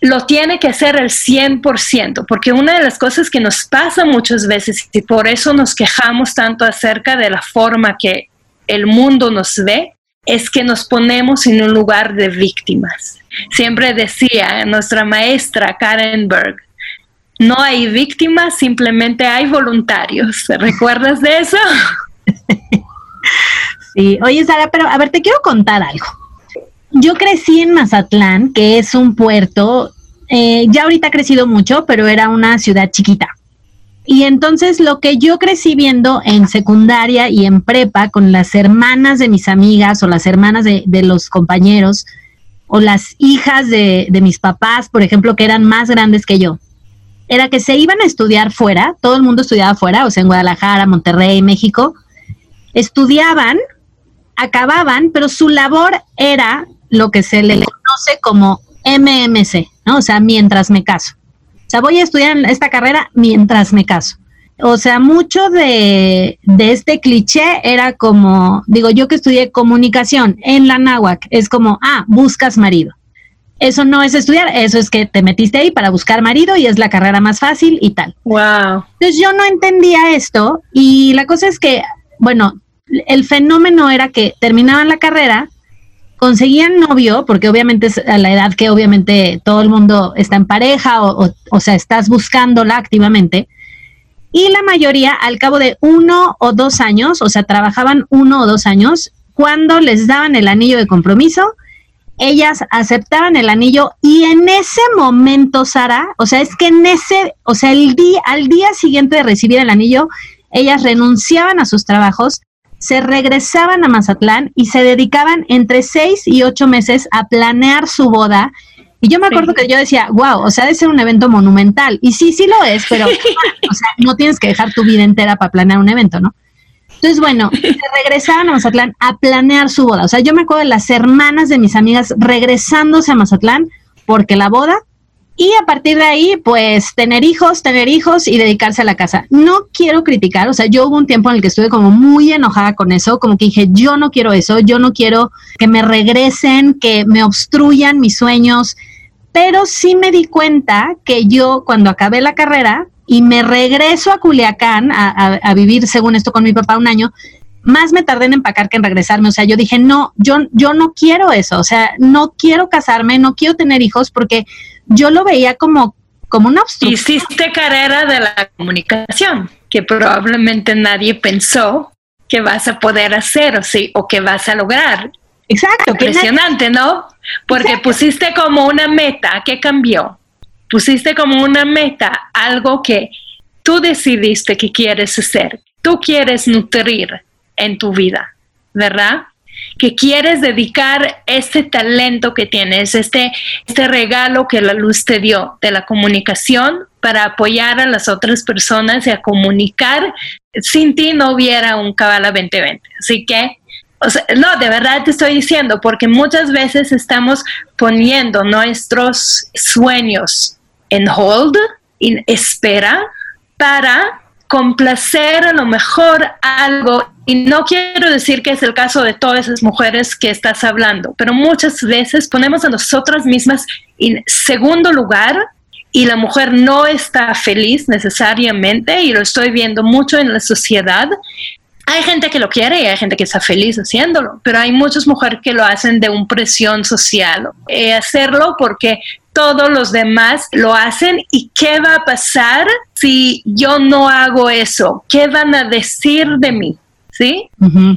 lo 0.00 0.26
tiene 0.26 0.58
que 0.58 0.66
hacer 0.66 0.96
el 0.96 1.10
100%, 1.10 2.24
porque 2.26 2.52
una 2.52 2.76
de 2.76 2.82
las 2.82 2.98
cosas 2.98 3.30
que 3.30 3.38
nos 3.38 3.64
pasa 3.64 4.04
muchas 4.04 4.48
veces 4.48 4.88
y 4.92 5.02
por 5.02 5.28
eso 5.28 5.52
nos 5.52 5.76
quejamos 5.76 6.34
tanto 6.34 6.64
acerca 6.64 7.16
de 7.16 7.30
la 7.30 7.40
forma 7.40 7.96
que 7.96 8.28
el 8.66 8.86
mundo 8.86 9.30
nos 9.30 9.54
ve, 9.64 9.92
es 10.24 10.50
que 10.50 10.64
nos 10.64 10.84
ponemos 10.84 11.46
en 11.46 11.62
un 11.62 11.72
lugar 11.72 12.14
de 12.14 12.28
víctimas. 12.28 13.20
Siempre 13.52 13.94
decía 13.94 14.64
nuestra 14.64 15.04
maestra 15.04 15.76
Karen 15.78 16.26
Berg, 16.26 16.65
no 17.38 17.58
hay 17.58 17.86
víctimas, 17.88 18.56
simplemente 18.56 19.26
hay 19.26 19.46
voluntarios. 19.46 20.44
¿Recuerdas 20.48 21.20
de 21.20 21.38
eso? 21.38 21.58
Sí, 23.96 24.18
oye 24.22 24.44
Sara, 24.44 24.68
pero 24.70 24.86
a 24.86 24.98
ver, 24.98 25.08
te 25.08 25.22
quiero 25.22 25.40
contar 25.42 25.82
algo. 25.82 26.04
Yo 26.90 27.14
crecí 27.14 27.62
en 27.62 27.72
Mazatlán, 27.72 28.52
que 28.52 28.78
es 28.78 28.94
un 28.94 29.14
puerto, 29.14 29.90
eh, 30.28 30.66
ya 30.68 30.82
ahorita 30.82 31.08
ha 31.08 31.10
crecido 31.10 31.46
mucho, 31.46 31.86
pero 31.86 32.06
era 32.06 32.28
una 32.28 32.58
ciudad 32.58 32.90
chiquita. 32.90 33.28
Y 34.04 34.24
entonces 34.24 34.80
lo 34.80 35.00
que 35.00 35.16
yo 35.16 35.38
crecí 35.38 35.74
viendo 35.74 36.20
en 36.26 36.46
secundaria 36.46 37.30
y 37.30 37.46
en 37.46 37.62
prepa 37.62 38.10
con 38.10 38.32
las 38.32 38.54
hermanas 38.54 39.18
de 39.18 39.30
mis 39.30 39.48
amigas 39.48 40.02
o 40.02 40.08
las 40.08 40.26
hermanas 40.26 40.64
de, 40.64 40.84
los 41.02 41.30
compañeros 41.30 42.04
o 42.66 42.80
las 42.80 43.16
hijas 43.16 43.68
de, 43.68 44.08
de 44.10 44.20
mis 44.20 44.38
papás, 44.38 44.90
por 44.90 45.02
ejemplo, 45.02 45.36
que 45.36 45.44
eran 45.44 45.64
más 45.64 45.88
grandes 45.88 46.26
que 46.26 46.38
yo, 46.38 46.58
era 47.28 47.48
que 47.48 47.60
se 47.60 47.76
iban 47.76 48.00
a 48.00 48.04
estudiar 48.04 48.52
fuera, 48.52 48.96
todo 49.00 49.16
el 49.16 49.22
mundo 49.22 49.42
estudiaba 49.42 49.74
fuera, 49.74 50.06
o 50.06 50.10
sea, 50.10 50.20
en 50.20 50.28
Guadalajara, 50.28 50.86
Monterrey, 50.86 51.42
México, 51.42 51.94
estudiaban, 52.72 53.58
acababan, 54.36 55.10
pero 55.12 55.28
su 55.28 55.48
labor 55.48 56.02
era 56.16 56.66
lo 56.88 57.10
que 57.10 57.22
se 57.22 57.42
le 57.42 57.54
conoce 57.54 58.20
como 58.20 58.60
MMC, 58.84 59.66
¿no? 59.84 59.98
O 59.98 60.02
sea, 60.02 60.20
mientras 60.20 60.70
me 60.70 60.84
caso. 60.84 61.14
O 61.54 61.68
sea, 61.68 61.80
voy 61.80 61.98
a 61.98 62.04
estudiar 62.04 62.36
esta 62.48 62.70
carrera 62.70 63.10
mientras 63.14 63.72
me 63.72 63.84
caso. 63.84 64.16
O 64.62 64.78
sea, 64.78 65.00
mucho 65.00 65.50
de, 65.50 66.38
de, 66.42 66.72
este 66.72 67.00
cliché 67.00 67.60
era 67.64 67.92
como, 67.92 68.62
digo, 68.66 68.88
yo 68.90 69.06
que 69.08 69.16
estudié 69.16 69.50
comunicación 69.50 70.36
en 70.42 70.66
la 70.66 70.78
náhuac, 70.78 71.26
es 71.30 71.48
como, 71.48 71.78
ah, 71.82 72.04
buscas 72.06 72.56
marido. 72.56 72.94
Eso 73.58 73.84
no 73.84 74.02
es 74.02 74.14
estudiar, 74.14 74.48
eso 74.54 74.78
es 74.78 74.90
que 74.90 75.06
te 75.06 75.22
metiste 75.22 75.58
ahí 75.58 75.70
para 75.70 75.90
buscar 75.90 76.20
marido 76.20 76.56
y 76.56 76.66
es 76.66 76.78
la 76.78 76.90
carrera 76.90 77.20
más 77.20 77.40
fácil 77.40 77.78
y 77.80 77.90
tal. 77.90 78.14
Wow. 78.24 78.84
Entonces 78.98 79.18
yo 79.20 79.32
no 79.32 79.44
entendía 79.44 80.10
esto 80.10 80.62
y 80.72 81.14
la 81.14 81.24
cosa 81.24 81.48
es 81.48 81.58
que, 81.58 81.82
bueno, 82.18 82.60
el 83.06 83.24
fenómeno 83.24 83.90
era 83.90 84.10
que 84.10 84.34
terminaban 84.40 84.88
la 84.88 84.98
carrera, 84.98 85.48
conseguían 86.18 86.80
novio, 86.80 87.24
porque 87.26 87.48
obviamente 87.48 87.86
es 87.86 87.98
a 87.98 88.18
la 88.18 88.32
edad 88.32 88.54
que 88.54 88.68
obviamente 88.68 89.40
todo 89.42 89.62
el 89.62 89.70
mundo 89.70 90.12
está 90.16 90.36
en 90.36 90.46
pareja 90.46 91.02
o, 91.02 91.34
o 91.50 91.60
sea, 91.60 91.74
estás 91.74 92.08
buscándola 92.08 92.76
activamente. 92.76 93.48
Y 94.32 94.50
la 94.50 94.62
mayoría, 94.62 95.12
al 95.12 95.38
cabo 95.38 95.58
de 95.58 95.78
uno 95.80 96.36
o 96.40 96.52
dos 96.52 96.82
años, 96.82 97.22
o 97.22 97.30
sea, 97.30 97.44
trabajaban 97.44 98.04
uno 98.10 98.42
o 98.42 98.46
dos 98.46 98.66
años, 98.66 99.12
cuando 99.32 99.80
les 99.80 100.06
daban 100.06 100.36
el 100.36 100.48
anillo 100.48 100.76
de 100.76 100.86
compromiso, 100.86 101.54
ellas 102.18 102.64
aceptaban 102.70 103.36
el 103.36 103.48
anillo 103.48 103.90
y 104.00 104.24
en 104.24 104.48
ese 104.48 104.80
momento, 104.96 105.64
Sara, 105.64 106.08
o 106.18 106.26
sea, 106.26 106.40
es 106.40 106.56
que 106.56 106.68
en 106.68 106.86
ese, 106.86 107.34
o 107.44 107.54
sea, 107.54 107.72
el 107.72 107.94
día, 107.94 108.20
al 108.24 108.48
día 108.48 108.68
siguiente 108.74 109.16
de 109.16 109.22
recibir 109.22 109.58
el 109.58 109.70
anillo, 109.70 110.08
ellas 110.50 110.82
renunciaban 110.82 111.60
a 111.60 111.66
sus 111.66 111.84
trabajos, 111.84 112.40
se 112.78 113.00
regresaban 113.00 113.84
a 113.84 113.88
Mazatlán 113.88 114.52
y 114.54 114.66
se 114.66 114.82
dedicaban 114.82 115.44
entre 115.48 115.82
seis 115.82 116.22
y 116.26 116.42
ocho 116.42 116.66
meses 116.66 117.08
a 117.10 117.28
planear 117.28 117.88
su 117.88 118.10
boda. 118.10 118.52
Y 119.00 119.08
yo 119.08 119.18
me 119.18 119.26
acuerdo 119.26 119.54
que 119.54 119.68
yo 119.68 119.76
decía, 119.76 120.08
wow, 120.10 120.40
o 120.40 120.50
sea, 120.50 120.64
debe 120.64 120.74
ser 120.74 120.88
un 120.88 120.98
evento 120.98 121.28
monumental. 121.28 121.98
Y 122.00 122.12
sí, 122.12 122.32
sí 122.32 122.46
lo 122.46 122.64
es, 122.64 122.86
pero, 122.88 123.06
o 123.70 123.74
sea, 123.74 123.88
no 123.98 124.16
tienes 124.16 124.38
que 124.38 124.48
dejar 124.48 124.72
tu 124.72 124.84
vida 124.84 125.02
entera 125.02 125.36
para 125.36 125.50
planear 125.50 125.78
un 125.78 125.88
evento, 125.88 126.20
¿no? 126.20 126.34
Entonces, 126.96 127.20
bueno, 127.20 127.50
se 127.60 127.76
regresaban 128.04 128.48
a 128.48 128.52
Mazatlán 128.52 128.94
a 129.00 129.16
planear 129.16 129.68
su 129.68 129.84
boda. 129.84 130.04
O 130.04 130.08
sea, 130.08 130.20
yo 130.20 130.34
me 130.34 130.42
acuerdo 130.42 130.60
de 130.60 130.68
las 130.68 130.90
hermanas 130.90 131.48
de 131.48 131.58
mis 131.58 131.76
amigas 131.76 132.14
regresándose 132.18 133.12
a 133.12 133.14
Mazatlán 133.14 133.68
porque 134.06 134.36
la 134.36 134.48
boda 134.48 134.76
y 135.38 135.52
a 135.60 135.66
partir 135.66 135.98
de 135.98 136.04
ahí, 136.04 136.36
pues 136.42 136.94
tener 136.94 137.22
hijos, 137.22 137.62
tener 137.62 137.88
hijos 137.88 138.26
y 138.26 138.38
dedicarse 138.38 138.80
a 138.80 138.86
la 138.86 138.94
casa. 138.94 139.26
No 139.28 139.66
quiero 139.70 140.02
criticar, 140.02 140.48
o 140.48 140.54
sea, 140.54 140.64
yo 140.64 140.88
hubo 140.88 140.96
un 140.96 141.06
tiempo 141.06 141.28
en 141.28 141.36
el 141.36 141.42
que 141.42 141.48
estuve 141.48 141.68
como 141.68 141.90
muy 141.90 142.32
enojada 142.32 142.74
con 142.74 142.90
eso, 142.90 143.18
como 143.18 143.36
que 143.36 143.44
dije, 143.46 143.68
yo 143.70 143.98
no 143.98 144.10
quiero 144.10 144.32
eso, 144.32 144.60
yo 144.60 144.78
no 144.78 144.94
quiero 144.94 145.30
que 145.58 145.68
me 145.68 145.82
regresen, 145.82 146.74
que 146.80 147.04
me 147.04 147.22
obstruyan 147.22 148.00
mis 148.00 148.16
sueños, 148.16 148.76
pero 149.30 149.66
sí 149.66 149.94
me 149.94 150.10
di 150.10 150.24
cuenta 150.24 150.96
que 151.04 151.26
yo 151.26 151.64
cuando 151.66 151.90
acabé 151.90 152.22
la 152.22 152.34
carrera, 152.34 152.86
y 153.06 153.22
me 153.22 153.42
regreso 153.42 154.12
a 154.12 154.18
Culiacán 154.18 154.90
a, 154.92 155.54
vivir, 155.54 155.86
según 155.86 156.16
esto, 156.16 156.32
con 156.32 156.42
mi 156.42 156.52
papá 156.52 156.76
un 156.76 156.88
año, 156.88 157.12
más 157.62 157.92
me 157.92 158.02
tardé 158.02 158.26
en 158.26 158.34
empacar 158.34 158.68
que 158.68 158.76
en 158.76 158.82
regresarme. 158.82 159.28
O 159.28 159.32
sea, 159.32 159.44
yo 159.44 159.56
dije, 159.56 159.78
no, 159.78 160.12
yo, 160.16 160.38
yo 160.52 160.74
no 160.74 160.92
quiero 160.92 161.32
eso. 161.32 161.58
O 161.58 161.64
sea, 161.64 161.92
no 161.98 162.34
quiero 162.36 162.68
casarme, 162.68 163.18
no 163.18 163.34
quiero 163.34 163.54
tener 163.54 163.82
hijos 163.82 164.10
porque 164.10 164.44
yo 164.86 165.10
lo 165.10 165.24
veía 165.24 165.54
como, 165.54 165.94
como 166.28 166.48
una 166.48 166.62
obstrucción. 166.62 167.16
Hiciste 167.16 167.52
carrera 167.52 168.04
de 168.04 168.20
la 168.20 168.50
comunicación, 168.56 169.50
que 169.68 169.82
probablemente 169.82 170.74
nadie 170.74 171.14
pensó 171.14 171.92
que 172.28 172.40
vas 172.40 172.66
a 172.68 172.78
poder 172.78 173.14
hacer 173.14 173.58
o, 173.58 173.62
sí, 173.62 173.90
o 173.94 174.06
que 174.08 174.20
vas 174.20 174.48
a 174.48 174.54
lograr. 174.54 175.10
Exacto. 175.48 175.92
Impresionante, 175.92 176.70
¿no? 176.70 177.06
Porque 177.46 177.78
pusiste 177.78 178.34
como 178.34 178.66
una 178.66 178.88
meta, 178.88 179.42
¿qué 179.44 179.60
cambió? 179.60 180.18
Pusiste 180.70 181.14
como 181.14 181.42
una 181.42 181.64
meta 181.64 182.30
algo 182.32 182.82
que 182.82 183.10
tú 183.62 183.80
decidiste 183.80 184.56
que 184.56 184.70
quieres 184.70 185.18
hacer, 185.18 185.60
tú 185.82 185.98
quieres 186.00 186.46
nutrir 186.46 187.22
en 187.56 187.78
tu 187.78 187.92
vida, 187.92 188.34
¿verdad? 188.72 189.24
Que 189.78 189.94
quieres 189.94 190.40
dedicar 190.40 191.22
este 191.26 191.62
talento 191.62 192.34
que 192.34 192.46
tienes, 192.46 192.94
este, 192.94 193.32
este 193.66 193.88
regalo 193.88 194.46
que 194.46 194.60
la 194.60 194.74
luz 194.74 195.04
te 195.04 195.18
dio 195.18 195.58
de 195.60 195.70
la 195.70 195.84
comunicación 195.86 196.80
para 197.00 197.24
apoyar 197.24 197.80
a 197.80 197.86
las 197.86 198.08
otras 198.08 198.42
personas 198.42 199.06
y 199.06 199.10
a 199.10 199.22
comunicar. 199.22 200.12
Sin 200.60 200.94
ti 200.94 201.12
no 201.12 201.32
hubiera 201.32 201.76
un 201.76 201.94
Cabala 201.94 202.30
2020. 202.30 202.88
Así 203.00 203.24
que 203.24 203.58
no, 204.36 204.58
de 204.58 204.68
verdad 204.68 205.04
te 205.04 205.10
estoy 205.10 205.34
diciendo, 205.34 205.80
porque 205.80 206.06
muchas 206.06 206.52
veces 206.52 206.92
estamos 206.92 207.44
poniendo 207.76 208.44
nuestros 208.44 209.50
sueños 209.54 210.55
en 210.90 211.08
hold, 211.08 211.56
en 212.00 212.22
espera, 212.26 213.02
para 213.56 214.22
complacer 214.48 215.44
a 215.44 215.52
lo 215.52 215.66
mejor 215.66 216.26
algo. 216.42 217.12
Y 217.26 217.34
no 217.34 217.64
quiero 217.64 218.10
decir 218.10 218.42
que 218.42 218.50
es 218.50 218.62
el 218.62 218.74
caso 218.74 219.02
de 219.02 219.14
todas 219.14 219.40
esas 219.46 219.62
mujeres 219.62 220.14
que 220.14 220.30
estás 220.30 220.62
hablando, 220.62 221.14
pero 221.18 221.32
muchas 221.32 221.82
veces 221.82 222.28
ponemos 222.28 222.64
a 222.64 222.68
nosotras 222.68 223.24
mismas 223.24 223.66
en 223.98 224.22
segundo 224.26 224.92
lugar 224.92 225.36
y 225.90 226.04
la 226.04 226.16
mujer 226.16 226.52
no 226.52 226.86
está 226.86 227.34
feliz 227.34 227.88
necesariamente, 227.88 229.00
y 229.02 229.12
lo 229.12 229.22
estoy 229.22 229.50
viendo 229.50 229.82
mucho 229.82 230.18
en 230.18 230.30
la 230.32 230.40
sociedad. 230.40 231.08
Hay 231.86 232.02
gente 232.02 232.28
que 232.28 232.38
lo 232.38 232.48
quiere 232.48 232.82
y 232.82 232.86
hay 232.86 232.96
gente 232.96 233.16
que 233.16 233.24
está 233.24 233.40
feliz 233.40 233.78
haciéndolo, 233.78 234.40
pero 234.44 234.58
hay 234.58 234.72
muchas 234.72 235.06
mujeres 235.06 235.40
que 235.42 235.54
lo 235.54 235.64
hacen 235.64 235.98
de 235.98 236.10
un 236.10 236.28
presión 236.28 236.84
social. 236.84 237.48
Eh, 237.68 237.94
hacerlo 237.94 238.56
porque 238.58 238.98
todos 239.36 239.68
los 239.68 239.92
demás 239.92 240.48
lo 240.52 240.72
hacen 240.72 241.18
y 241.30 241.50
qué 241.54 241.78
va 241.78 241.96
a 241.96 242.04
pasar 242.06 242.66
si 242.94 243.42
yo 243.44 243.78
no 243.78 244.08
hago 244.08 244.48
eso, 244.48 245.04
qué 245.10 245.28
van 245.28 245.54
a 245.54 245.64
decir 245.64 246.26
de 246.38 246.52
mí. 246.52 246.78
¿Sí? 247.16 247.48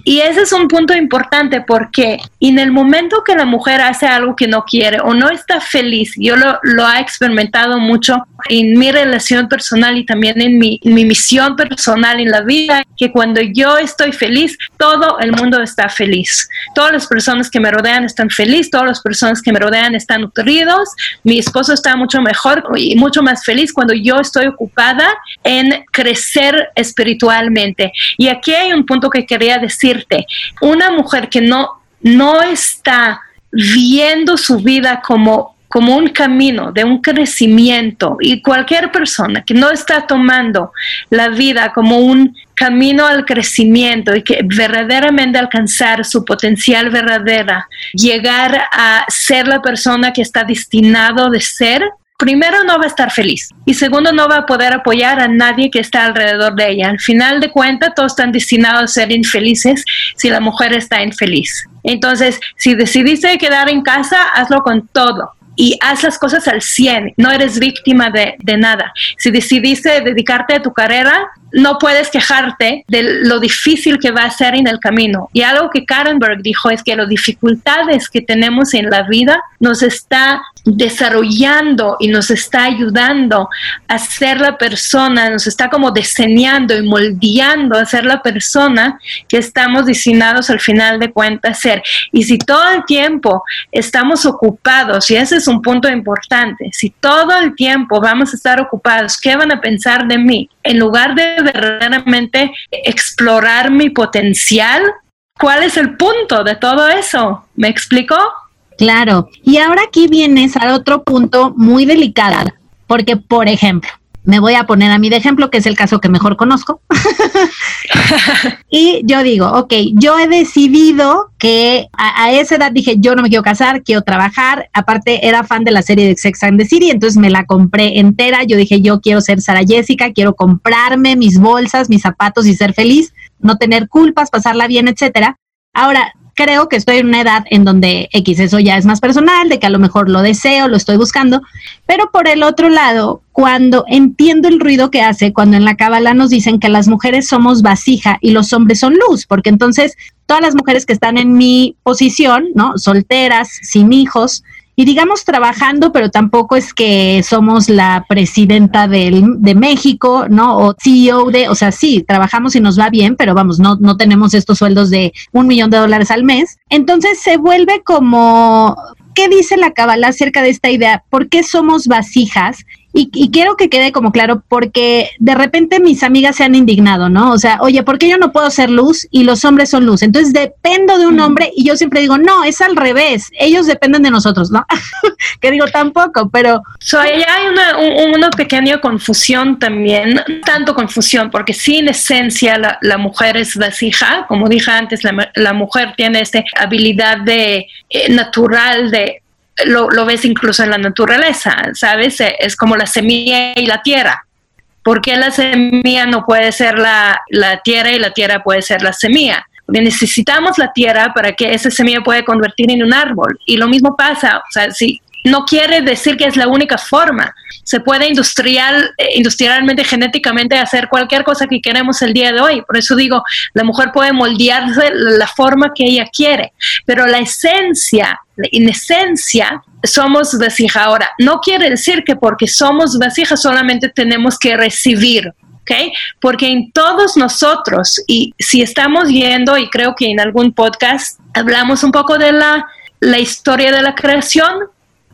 Y 0.04 0.20
ese 0.20 0.42
es 0.42 0.54
un 0.54 0.68
punto 0.68 0.96
importante 0.96 1.62
porque 1.62 2.18
en 2.40 2.60
el 2.60 2.72
momento 2.72 3.24
que 3.26 3.36
la 3.36 3.46
mujer 3.46 3.82
hace 3.82 4.08
algo 4.08 4.36
que 4.36 4.48
no 4.48 4.64
quiere 4.64 5.00
o 5.02 5.14
no 5.14 5.30
está 5.30 5.60
feliz, 5.60 6.14
yo 6.18 6.36
lo, 6.36 6.60
lo 6.64 6.90
he 6.90 7.00
experimentado 7.00 7.80
mucho 7.80 8.26
en 8.48 8.78
mi 8.78 8.92
relación 8.92 9.48
personal 9.48 9.98
y 9.98 10.06
también 10.06 10.42
en 10.42 10.58
mi, 10.58 10.80
mi 10.84 11.06
misión 11.06 11.56
personal 11.56 12.20
en 12.20 12.32
la 12.32 12.42
vida, 12.42 12.84
que 12.98 13.12
cuando 13.12 13.42
yo 13.42 13.78
estoy 13.78 14.12
feliz, 14.12 14.58
todo 14.78 15.20
el 15.20 15.32
mundo 15.34 15.62
está 15.62 15.90
feliz. 15.90 16.48
Todas 16.74 16.92
las 16.92 17.08
personas 17.08 17.50
que 17.50 17.60
me 17.60 17.72
rodean 17.72 18.06
están 18.06 18.30
felices, 18.30 18.72
todas 18.72 18.88
las 18.88 19.02
personas 19.02 19.42
que 19.42 19.52
me 19.52 19.60
rodean 19.60 19.96
están 19.96 20.22
nutridos, 20.22 20.90
mi 21.24 21.40
esposo 21.40 21.74
está 21.74 21.96
mucho 21.96 22.22
mejor 22.22 22.64
y 22.76 22.96
mucho 22.96 23.22
más 23.22 23.44
feliz 23.44 23.74
cuando 23.74 23.94
yo 23.94 24.20
estoy 24.20 24.48
ocupada 24.48 25.08
en 25.44 25.84
crecer 25.92 26.70
espiritualmente. 26.76 27.92
Y 28.18 28.28
aquí 28.28 28.54
hay 28.54 28.74
un 28.74 28.86
punto 28.86 29.09
que 29.10 29.25
quería 29.25 29.58
decirte. 29.58 30.25
Una 30.62 30.92
mujer 30.92 31.30
que 31.30 31.42
no, 31.42 31.82
no 32.01 32.42
está 32.42 33.22
viendo 33.51 34.38
su 34.38 34.58
vida 34.58 35.01
como 35.01 35.60
como 35.70 35.96
un 35.96 36.08
camino 36.08 36.72
de 36.72 36.84
un 36.84 37.00
crecimiento 37.00 38.18
y 38.20 38.42
cualquier 38.42 38.92
persona 38.92 39.44
que 39.44 39.54
no 39.54 39.70
está 39.70 40.08
tomando 40.08 40.74
la 41.12 41.30
vida 41.30 41.72
como 41.74 42.00
un 42.00 42.36
camino 42.56 43.06
al 43.06 43.24
crecimiento 43.24 44.16
y 44.16 44.24
que 44.24 44.42
verdaderamente 44.44 45.38
alcanzar 45.38 46.04
su 46.04 46.25
potencial 46.25 46.89
verdadera, 46.89 47.70
llegar 47.94 48.63
a 48.72 49.06
ser 49.08 49.48
la 49.48 49.62
persona 49.62 50.12
que 50.12 50.24
está 50.24 50.44
destinado 50.44 51.30
de 51.30 51.39
ser, 51.39 51.84
primero 52.20 52.66
no 52.66 52.78
va 52.78 52.84
a 52.84 52.88
estar 52.88 53.12
feliz 53.12 53.50
y 53.66 53.74
segundo 53.74 54.12
no 54.12 54.28
va 54.28 54.40
a 54.40 54.46
poder 54.46 54.74
apoyar 54.74 55.22
a 55.22 55.30
nadie 55.30 55.72
que 55.72 55.80
está 55.80 56.06
alrededor 56.06 56.54
de 56.54 56.70
ella. 56.70 56.90
Al 56.90 57.00
final 57.00 57.40
de 57.40 57.50
cuentas, 57.50 57.96
todos 57.96 58.12
están 58.12 58.34
destinados 58.34 58.84
a 58.84 58.88
ser 58.88 59.12
infelices 59.12 59.86
si 60.18 60.30
la 60.30 60.42
mujer 60.42 60.74
está 60.74 61.02
infeliz. 61.02 61.66
Entonces, 61.82 62.40
si 62.58 62.76
decidiste 62.76 63.38
quedar 63.38 63.70
en 63.70 63.82
casa, 63.82 64.22
hazlo 64.36 64.62
con 64.64 64.88
todo 64.90 65.32
y 65.56 65.78
haz 65.82 66.04
las 66.04 66.18
cosas 66.18 66.48
al 66.48 66.62
100, 66.62 67.14
no 67.18 67.32
eres 67.32 67.60
víctima 67.60 68.10
de, 68.10 68.36
de, 68.40 68.58
nada. 68.58 68.94
Si 69.18 69.30
decidiste 69.30 70.02
dedicarte 70.02 70.56
a 70.56 70.62
tu 70.62 70.72
carrera, 70.72 71.30
no 71.52 71.78
puedes 71.80 72.10
quejarte 72.10 72.86
de 72.88 73.04
lo 73.26 73.40
difícil 73.40 73.98
que 74.00 74.12
va 74.12 74.24
a 74.24 74.32
ser 74.32 74.56
en 74.56 74.68
el 74.68 74.80
camino. 74.80 75.30
Y 75.34 75.42
algo 75.42 75.70
que 75.70 75.86
Karenberg 75.86 76.42
dijo 76.42 76.70
es 76.70 76.84
que 76.84 76.96
las 76.96 77.10
dificultades 77.10 78.10
que 78.10 78.22
tenemos 78.22 78.74
en 78.74 78.90
la 78.90 79.04
vida 79.04 79.42
nos 79.60 79.84
está 79.84 80.42
desarrollando 80.66 81.98
y 82.00 82.08
nos 82.08 82.32
está 82.32 82.66
ayudando 82.66 83.50
a 83.88 83.98
ser 83.98 84.39
la 84.39 84.58
persona, 84.58 85.30
nos 85.30 85.48
está 85.48 85.70
como 85.70 85.92
diseñando 85.92 86.78
y 86.78 86.88
moldeando 86.88 87.78
a 87.78 87.86
ser 87.86 88.06
la 88.06 88.22
persona 88.22 89.00
que 89.28 89.38
estamos 89.38 89.86
destinados 89.86 90.50
al 90.50 90.60
final 90.60 91.00
de 91.00 91.12
cuentas 91.12 91.60
ser. 91.60 91.82
Y 92.12 92.24
si 92.24 92.38
todo 92.38 92.70
el 92.70 92.86
tiempo 92.86 93.44
estamos 93.72 94.25
ocupados, 94.25 95.10
y 95.10 95.16
ese 95.16 95.38
es 95.38 95.48
un 95.48 95.62
punto 95.62 95.89
importante, 95.89 96.70
si 96.72 96.89
todo 96.89 97.38
el 97.38 97.56
tiempo 97.56 98.00
vamos 98.00 98.34
a 98.34 98.36
estar 98.36 98.62
ocupados, 98.62 99.18
¿qué 99.18 99.36
van 99.36 99.51
a 99.51 99.62
pensar 99.62 100.08
de 100.08 100.18
mí? 100.18 100.50
En 100.63 100.80
lugar 100.80 101.16
de 101.16 101.42
verdaderamente 101.42 102.51
explorar 102.72 103.72
mi 103.72 103.89
potencial, 103.89 104.84
¿cuál 105.38 105.63
es 105.63 105.78
el 105.78 105.96
punto 105.98 106.44
de 106.44 106.56
todo 106.56 106.88
eso? 106.89 107.46
¿Me 107.56 107.68
explico? 107.68 108.16
Claro. 108.80 109.30
Y 109.44 109.58
ahora 109.58 109.84
aquí 109.86 110.08
vienes 110.08 110.56
al 110.56 110.72
otro 110.72 111.04
punto 111.04 111.54
muy 111.58 111.86
delicado, 111.86 112.50
porque, 112.88 113.18
por 113.18 113.50
ejemplo, 113.50 113.90
me 114.24 114.40
voy 114.40 114.54
a 114.54 114.66
poner 114.66 114.90
a 114.90 114.98
mí 115.00 115.10
de 115.10 115.18
ejemplo, 115.18 115.50
que 115.50 115.58
es 115.58 115.66
el 115.66 115.76
caso 115.76 116.00
que 116.00 116.08
mejor 116.08 116.38
conozco. 116.38 116.82
y 118.70 119.02
yo 119.04 119.22
digo, 119.22 119.48
ok, 119.52 119.74
yo 119.96 120.18
he 120.18 120.30
decidido 120.30 121.30
que 121.38 121.88
a, 121.92 122.32
esa 122.32 122.56
edad 122.56 122.72
dije, 122.72 122.96
yo 123.00 123.16
no 123.16 123.22
me 123.22 123.28
quiero 123.28 123.44
casar, 123.44 123.84
quiero 123.84 124.02
trabajar. 124.02 124.70
Aparte, 124.72 125.28
era 125.28 125.44
fan 125.44 125.66
de 125.66 125.72
la 125.72 125.82
serie 125.82 126.08
de 126.08 126.16
Sex 126.16 126.42
and 126.44 126.58
the 126.58 126.66
City, 126.66 126.90
entonces 126.90 127.20
me 127.20 127.30
la 127.30 127.46
compré 127.46 128.00
entera. 128.00 128.46
Yo 128.46 128.56
dije, 128.56 128.80
yo 128.80 129.02
quiero 129.02 129.20
ser 129.20 129.42
Sara 129.42 129.66
Jessica, 129.68 130.14
quiero 130.14 130.36
comprarme 130.36 131.18
mis 131.18 131.38
bolsas, 131.38 131.90
mis 131.90 132.04
zapatos 132.04 132.48
y 132.48 132.56
ser 132.56 132.74
feliz, 132.74 133.14
no 133.40 133.58
tener 133.58 133.90
culpas, 133.90 134.30
pasarla 134.30 134.68
bien, 134.68 134.88
etcétera. 134.88 135.36
Ahora, 135.74 136.14
creo 136.39 136.69
que 136.69 136.77
estoy 136.77 137.00
en 137.00 137.08
una 137.08 137.19
edad 137.19 137.43
en 137.50 137.65
donde 137.65 138.08
X, 138.13 138.39
eso 138.39 138.60
ya 138.60 138.77
es 138.77 138.86
más 138.86 139.01
personal, 139.01 139.50
de 139.50 139.60
que 139.60 139.67
a 139.67 139.69
lo 139.69 139.77
mejor 139.77 140.10
lo 140.10 140.22
deseo, 140.22 140.69
lo 140.69 140.77
estoy 140.77 140.96
buscando, 140.96 141.41
pero 141.86 142.10
por 142.12 142.29
el 142.29 142.43
otro 142.43 142.69
lado, 142.69 143.22
cuando 143.34 143.84
entiendo 143.89 144.48
el 144.48 144.62
ruido 144.62 144.89
que 144.89 145.01
hace, 145.01 145.34
cuando 145.34 145.58
en 145.58 145.65
la 145.65 145.75
cábala 145.75 146.13
nos 146.13 146.29
dicen 146.29 146.58
que 146.58 146.69
las 146.69 146.88
mujeres 146.88 147.27
somos 147.27 147.62
vasija 147.62 148.19
y 148.22 148.31
los 148.31 148.53
hombres 148.53 148.79
son 148.79 148.96
luz, 149.10 149.25
porque 149.25 149.50
entonces 149.50 149.98
todas 150.27 150.41
las 150.41 150.55
mujeres 150.55 150.86
que 150.86 150.93
están 150.93 151.17
en 151.17 151.34
mi 151.34 151.75
posición, 151.84 152.46
¿no? 152.55 152.77
Solteras, 152.77 153.50
sin 153.62 153.91
hijos, 153.91 154.46
y 154.80 154.86
digamos 154.86 155.26
trabajando, 155.26 155.92
pero 155.92 156.10
tampoco 156.10 156.56
es 156.56 156.74
que 156.74 157.22
somos 157.22 157.68
la 157.68 158.06
presidenta 158.08 158.88
de 158.88 159.54
México, 159.54 160.28
¿no? 160.30 160.58
O 160.58 160.74
CEO 160.82 161.32
de, 161.32 161.50
o 161.50 161.56
sea, 161.56 161.74
sí, 161.74 162.06
trabajamos 162.08 162.56
y 162.56 162.62
nos 162.62 162.80
va 162.80 162.90
bien, 162.90 163.18
pero 163.18 163.34
vamos, 163.34 163.60
no, 163.60 163.76
no 163.76 163.98
tenemos 163.98 164.34
estos 164.34 164.58
sueldos 164.58 164.90
de 164.90 165.12
un 165.34 165.48
millón 165.48 165.70
de 165.70 165.80
dólares 165.80 166.12
al 166.12 166.24
mes. 166.24 166.60
Entonces 166.70 167.20
se 167.20 167.36
vuelve 167.36 167.82
como, 167.84 168.78
¿qué 169.15 169.28
dice 169.28 169.58
la 169.58 169.72
Kabbalah 169.72 170.08
acerca 170.08 170.42
de 170.44 170.50
esta 170.52 170.70
idea? 170.70 171.04
¿Por 171.10 171.28
qué 171.28 171.44
somos 171.44 171.88
vasijas? 171.88 172.60
Y, 172.91 173.30
quiero 173.32 173.56
que 173.56 173.69
quede 173.69 173.91
como 173.91 174.12
claro, 174.12 174.41
porque 174.47 175.12
de 175.19 175.36
repente 175.36 175.80
mis 175.80 176.02
amigas 176.02 176.38
se 176.38 176.43
han 176.43 176.56
indignado, 176.56 177.08
¿no? 177.08 177.32
O 177.32 177.38
sea, 177.38 177.60
oye, 177.62 177.84
¿por 177.84 177.99
qué 177.99 178.10
yo 178.10 178.17
no 178.17 178.32
puedo 178.32 178.49
ser 178.49 178.69
luz 178.71 179.08
y 179.12 179.23
los 179.23 179.45
hombres 179.45 179.69
son 179.69 179.86
luz? 179.86 180.02
Entonces 180.02 180.34
dependo 180.34 180.97
de 180.97 181.06
un 181.06 181.17
mm. 181.17 181.21
hombre 181.21 181.52
y 181.56 181.65
yo 181.65 181.75
siempre 181.75 182.02
digo, 182.02 182.17
no, 182.17 182.43
es 182.43 182.62
al 182.62 182.75
revés, 182.75 183.30
ellos 183.39 183.67
dependen 183.67 184.02
de 184.02 184.12
nosotros, 184.12 184.49
¿no? 184.49 184.65
que 185.39 185.52
digo 185.52 185.67
tampoco, 185.67 186.30
pero... 186.30 186.63
So, 186.80 186.99
ahí 186.99 187.21
hay 187.21 187.47
una, 187.47 187.78
una 188.17 188.30
pequeña 188.32 188.82
confusión 188.82 189.60
también, 189.60 190.19
tanto 190.43 190.73
confusión, 190.73 191.30
porque 191.30 191.54
sí, 191.54 191.78
en 191.78 191.89
esencia 191.89 192.58
la, 192.82 192.97
mujer 192.97 193.38
es 193.38 193.56
vasija, 193.56 194.25
como 194.28 194.49
dije 194.49 194.71
antes, 194.71 195.04
la, 195.04 195.32
la 195.36 195.54
mujer 195.54 195.93
tiene 195.95 196.21
esta 196.21 196.43
habilidad 196.58 197.19
de, 197.19 197.67
eh, 197.89 198.10
natural 198.12 198.91
de 198.91 199.21
lo, 199.65 200.06
ves 200.06 200.26
incluso 200.26 200.63
en 200.63 200.72
la 200.72 200.78
naturaleza, 200.78 201.56
¿sabes? 201.74 202.19
E, 202.22 202.36
es 202.39 202.56
como 202.56 202.76
la 202.76 202.86
semilla 202.86 203.54
y 203.56 203.65
la 203.65 203.82
tierra. 203.82 204.26
¿Por 204.84 205.02
qué 205.02 205.17
la 205.17 205.32
semilla 205.32 206.06
no 206.06 206.26
puede 206.26 206.52
ser 206.52 206.80
la, 206.80 207.22
la 207.30 207.62
tierra 207.62 207.91
y 207.91 208.00
la 208.00 208.12
tierra 208.12 208.43
puede 208.43 208.62
ser 208.62 208.82
la 208.82 208.93
semilla? 208.93 209.45
Porque 209.65 209.82
necesitamos 209.82 210.58
la 210.58 210.72
tierra 210.74 211.13
para 211.13 211.34
que 211.34 211.54
esa 211.54 211.69
semilla 211.69 212.02
pueda 212.02 212.24
convertir 212.24 212.72
en 212.72 212.84
un 212.84 212.93
árbol. 212.93 213.39
Y 213.45 213.58
lo 213.58 213.67
mismo 213.67 213.95
pasa, 213.95 214.38
o 214.38 214.52
sea, 214.52 214.72
si 214.72 215.02
no 215.23 215.45
quiere 215.45 215.82
decir 215.82 216.17
que 216.17 216.25
es 216.25 216.36
la 216.36 216.47
única 216.47 216.77
forma. 216.77 217.34
Se 217.63 217.79
puede 217.79 218.08
industrial, 218.08 218.91
eh, 218.97 219.10
industrialmente, 219.15 219.84
genéticamente 219.84 220.58
hacer 220.58 220.88
cualquier 220.88 221.23
cosa 221.23 221.47
que 221.47 221.62
queremos 221.62 222.01
el 222.01 222.13
día 222.13 222.32
de 222.32 222.39
hoy. 222.39 222.62
Por 222.62 222.77
eso 222.77 222.95
digo, 222.95 223.23
la 223.53 223.63
mujer 223.63 223.91
puede 223.93 224.13
moldearse 224.13 224.89
la 224.93 225.27
forma 225.27 225.71
que 225.75 225.86
ella 225.86 226.05
quiere, 226.12 226.53
pero 226.86 227.05
la 227.05 227.19
esencia, 227.19 228.19
en 228.38 228.69
esencia, 228.69 229.62
somos 229.84 230.38
vasija. 230.38 230.84
Ahora, 230.84 231.10
no 231.19 231.39
quiere 231.39 231.69
decir 231.69 232.03
que 232.03 232.15
porque 232.15 232.47
somos 232.47 232.97
vasija 232.97 233.38
solamente 233.38 233.89
tenemos 233.89 234.38
que 234.38 234.55
recibir. 234.58 235.34
¿Okay? 235.62 235.93
Porque 236.19 236.47
en 236.47 236.71
todos 236.71 237.15
nosotros, 237.15 238.01
y 238.08 238.34
si 238.39 238.63
estamos 238.63 239.10
viendo, 239.10 239.55
y 239.55 239.69
creo 239.69 239.93
que 239.95 240.10
en 240.10 240.19
algún 240.19 240.51
podcast 240.51 241.19
hablamos 241.36 241.84
un 241.84 241.91
poco 241.91 242.17
de 242.17 242.32
la 242.32 243.19
historia 243.19 243.71
de 243.71 243.84
la 243.84 243.93
creación, 243.93 244.51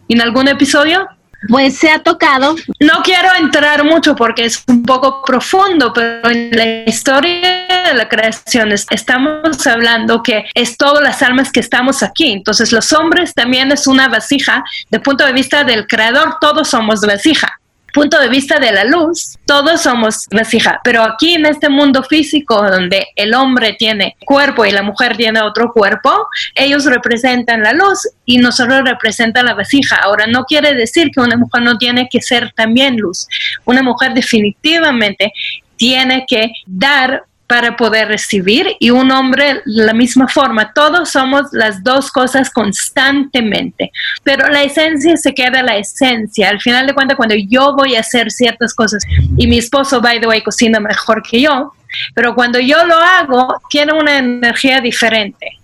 en 0.10 0.22
algún 0.22 0.48
episodio? 0.48 1.08
Pues 1.48 1.78
se 1.78 1.90
ha 1.92 2.00
tocado. 2.00 2.56
No 2.80 3.02
quiero 3.04 3.30
entrar 3.40 3.84
mucho 3.84 4.16
porque 4.16 4.46
es 4.46 4.64
un 4.68 4.84
poco 4.84 5.22
profundo, 5.24 5.94
pero 5.94 6.30
en 6.30 6.50
la 6.52 6.66
historia 6.90 7.68
de 7.86 7.94
la 7.94 8.10
creación 8.10 8.72
estamos 8.72 9.68
hablando 9.68 10.24
que 10.24 10.46
es 10.56 10.76
todas 10.76 11.04
las 11.04 11.22
almas 11.22 11.52
que 11.52 11.60
estamos 11.60 12.02
aquí. 12.02 12.32
Entonces 12.32 12.72
los 12.72 12.92
hombres 12.94 13.34
también 13.34 13.72
es 13.72 13.86
una 13.86 14.08
vasija. 14.08 14.64
De 14.90 15.00
punto 15.00 15.26
de 15.26 15.34
vista 15.34 15.64
del 15.64 15.86
creador, 15.86 16.38
todos 16.42 16.68
somos 16.68 17.02
vasija 17.02 17.60
punto 17.96 18.20
de 18.20 18.28
vista 18.28 18.60
de 18.60 18.74
la 18.74 18.84
luz, 18.84 19.38
todos 19.46 19.82
somos 19.82 20.26
vasija, 20.30 20.82
pero 20.84 21.02
aquí 21.02 21.36
en 21.36 21.46
este 21.46 21.70
mundo 21.70 22.04
físico 22.04 22.62
donde 22.70 23.08
el 23.16 23.34
hombre 23.34 23.74
tiene 23.80 24.18
cuerpo 24.26 24.66
y 24.66 24.72
la 24.72 24.84
mujer 24.84 25.16
tiene 25.16 25.42
otro 25.42 25.72
cuerpo, 25.72 26.12
ellos 26.56 26.84
representan 26.84 27.64
la 27.64 27.72
luz 27.72 28.00
y 28.26 28.38
nosotros 28.38 28.82
representan 28.84 29.46
la 29.46 29.54
vasija. 29.54 29.96
Ahora, 29.96 30.28
no 30.28 30.44
quiere 30.44 30.74
decir 30.74 31.10
que 31.10 31.22
una 31.22 31.38
mujer 31.38 31.64
no 31.64 31.78
tiene 31.78 32.10
que 32.12 32.22
ser 32.22 32.52
también 32.54 32.98
luz. 32.98 33.28
Una 33.64 33.82
mujer 33.82 34.14
definitivamente 34.14 35.32
tiene 35.78 36.26
que 36.28 36.52
dar 36.66 37.24
para 37.48 37.76
poder 37.76 38.08
recibir 38.08 38.76
y 38.80 38.90
un 38.90 39.12
hombre 39.12 39.62
la 39.66 39.94
misma 39.94 40.28
forma. 40.28 40.74
Todos 40.74 41.10
somos 41.10 41.44
las 41.52 41.84
dos 41.84 42.12
cosas 42.12 42.50
constantemente, 42.50 43.92
pero 44.24 44.50
la 44.50 44.64
esencia 44.64 45.16
se 45.18 45.34
queda 45.34 45.62
la 45.62 45.78
esencia. 45.78 46.50
Al 46.50 46.60
final 46.60 46.88
de 46.88 46.94
cuentas, 46.94 47.18
cuando 47.18 47.36
yo 47.36 47.76
voy 47.76 47.96
a 47.96 48.00
hacer 48.00 48.32
ciertas 48.32 48.74
cosas 48.74 49.04
y 49.38 49.48
mi 49.48 49.60
esposo, 49.60 50.02
by 50.02 50.20
the 50.20 50.28
way, 50.28 50.42
cocina 50.42 50.80
mejor 50.80 51.22
que 51.22 51.42
yo, 51.42 51.74
pero 52.16 52.34
cuando 52.34 52.60
yo 52.60 52.84
lo 52.86 52.96
hago, 52.96 53.62
tiene 53.70 53.94
una 53.94 54.18
energía 54.18 54.82
diferente. 54.82 55.60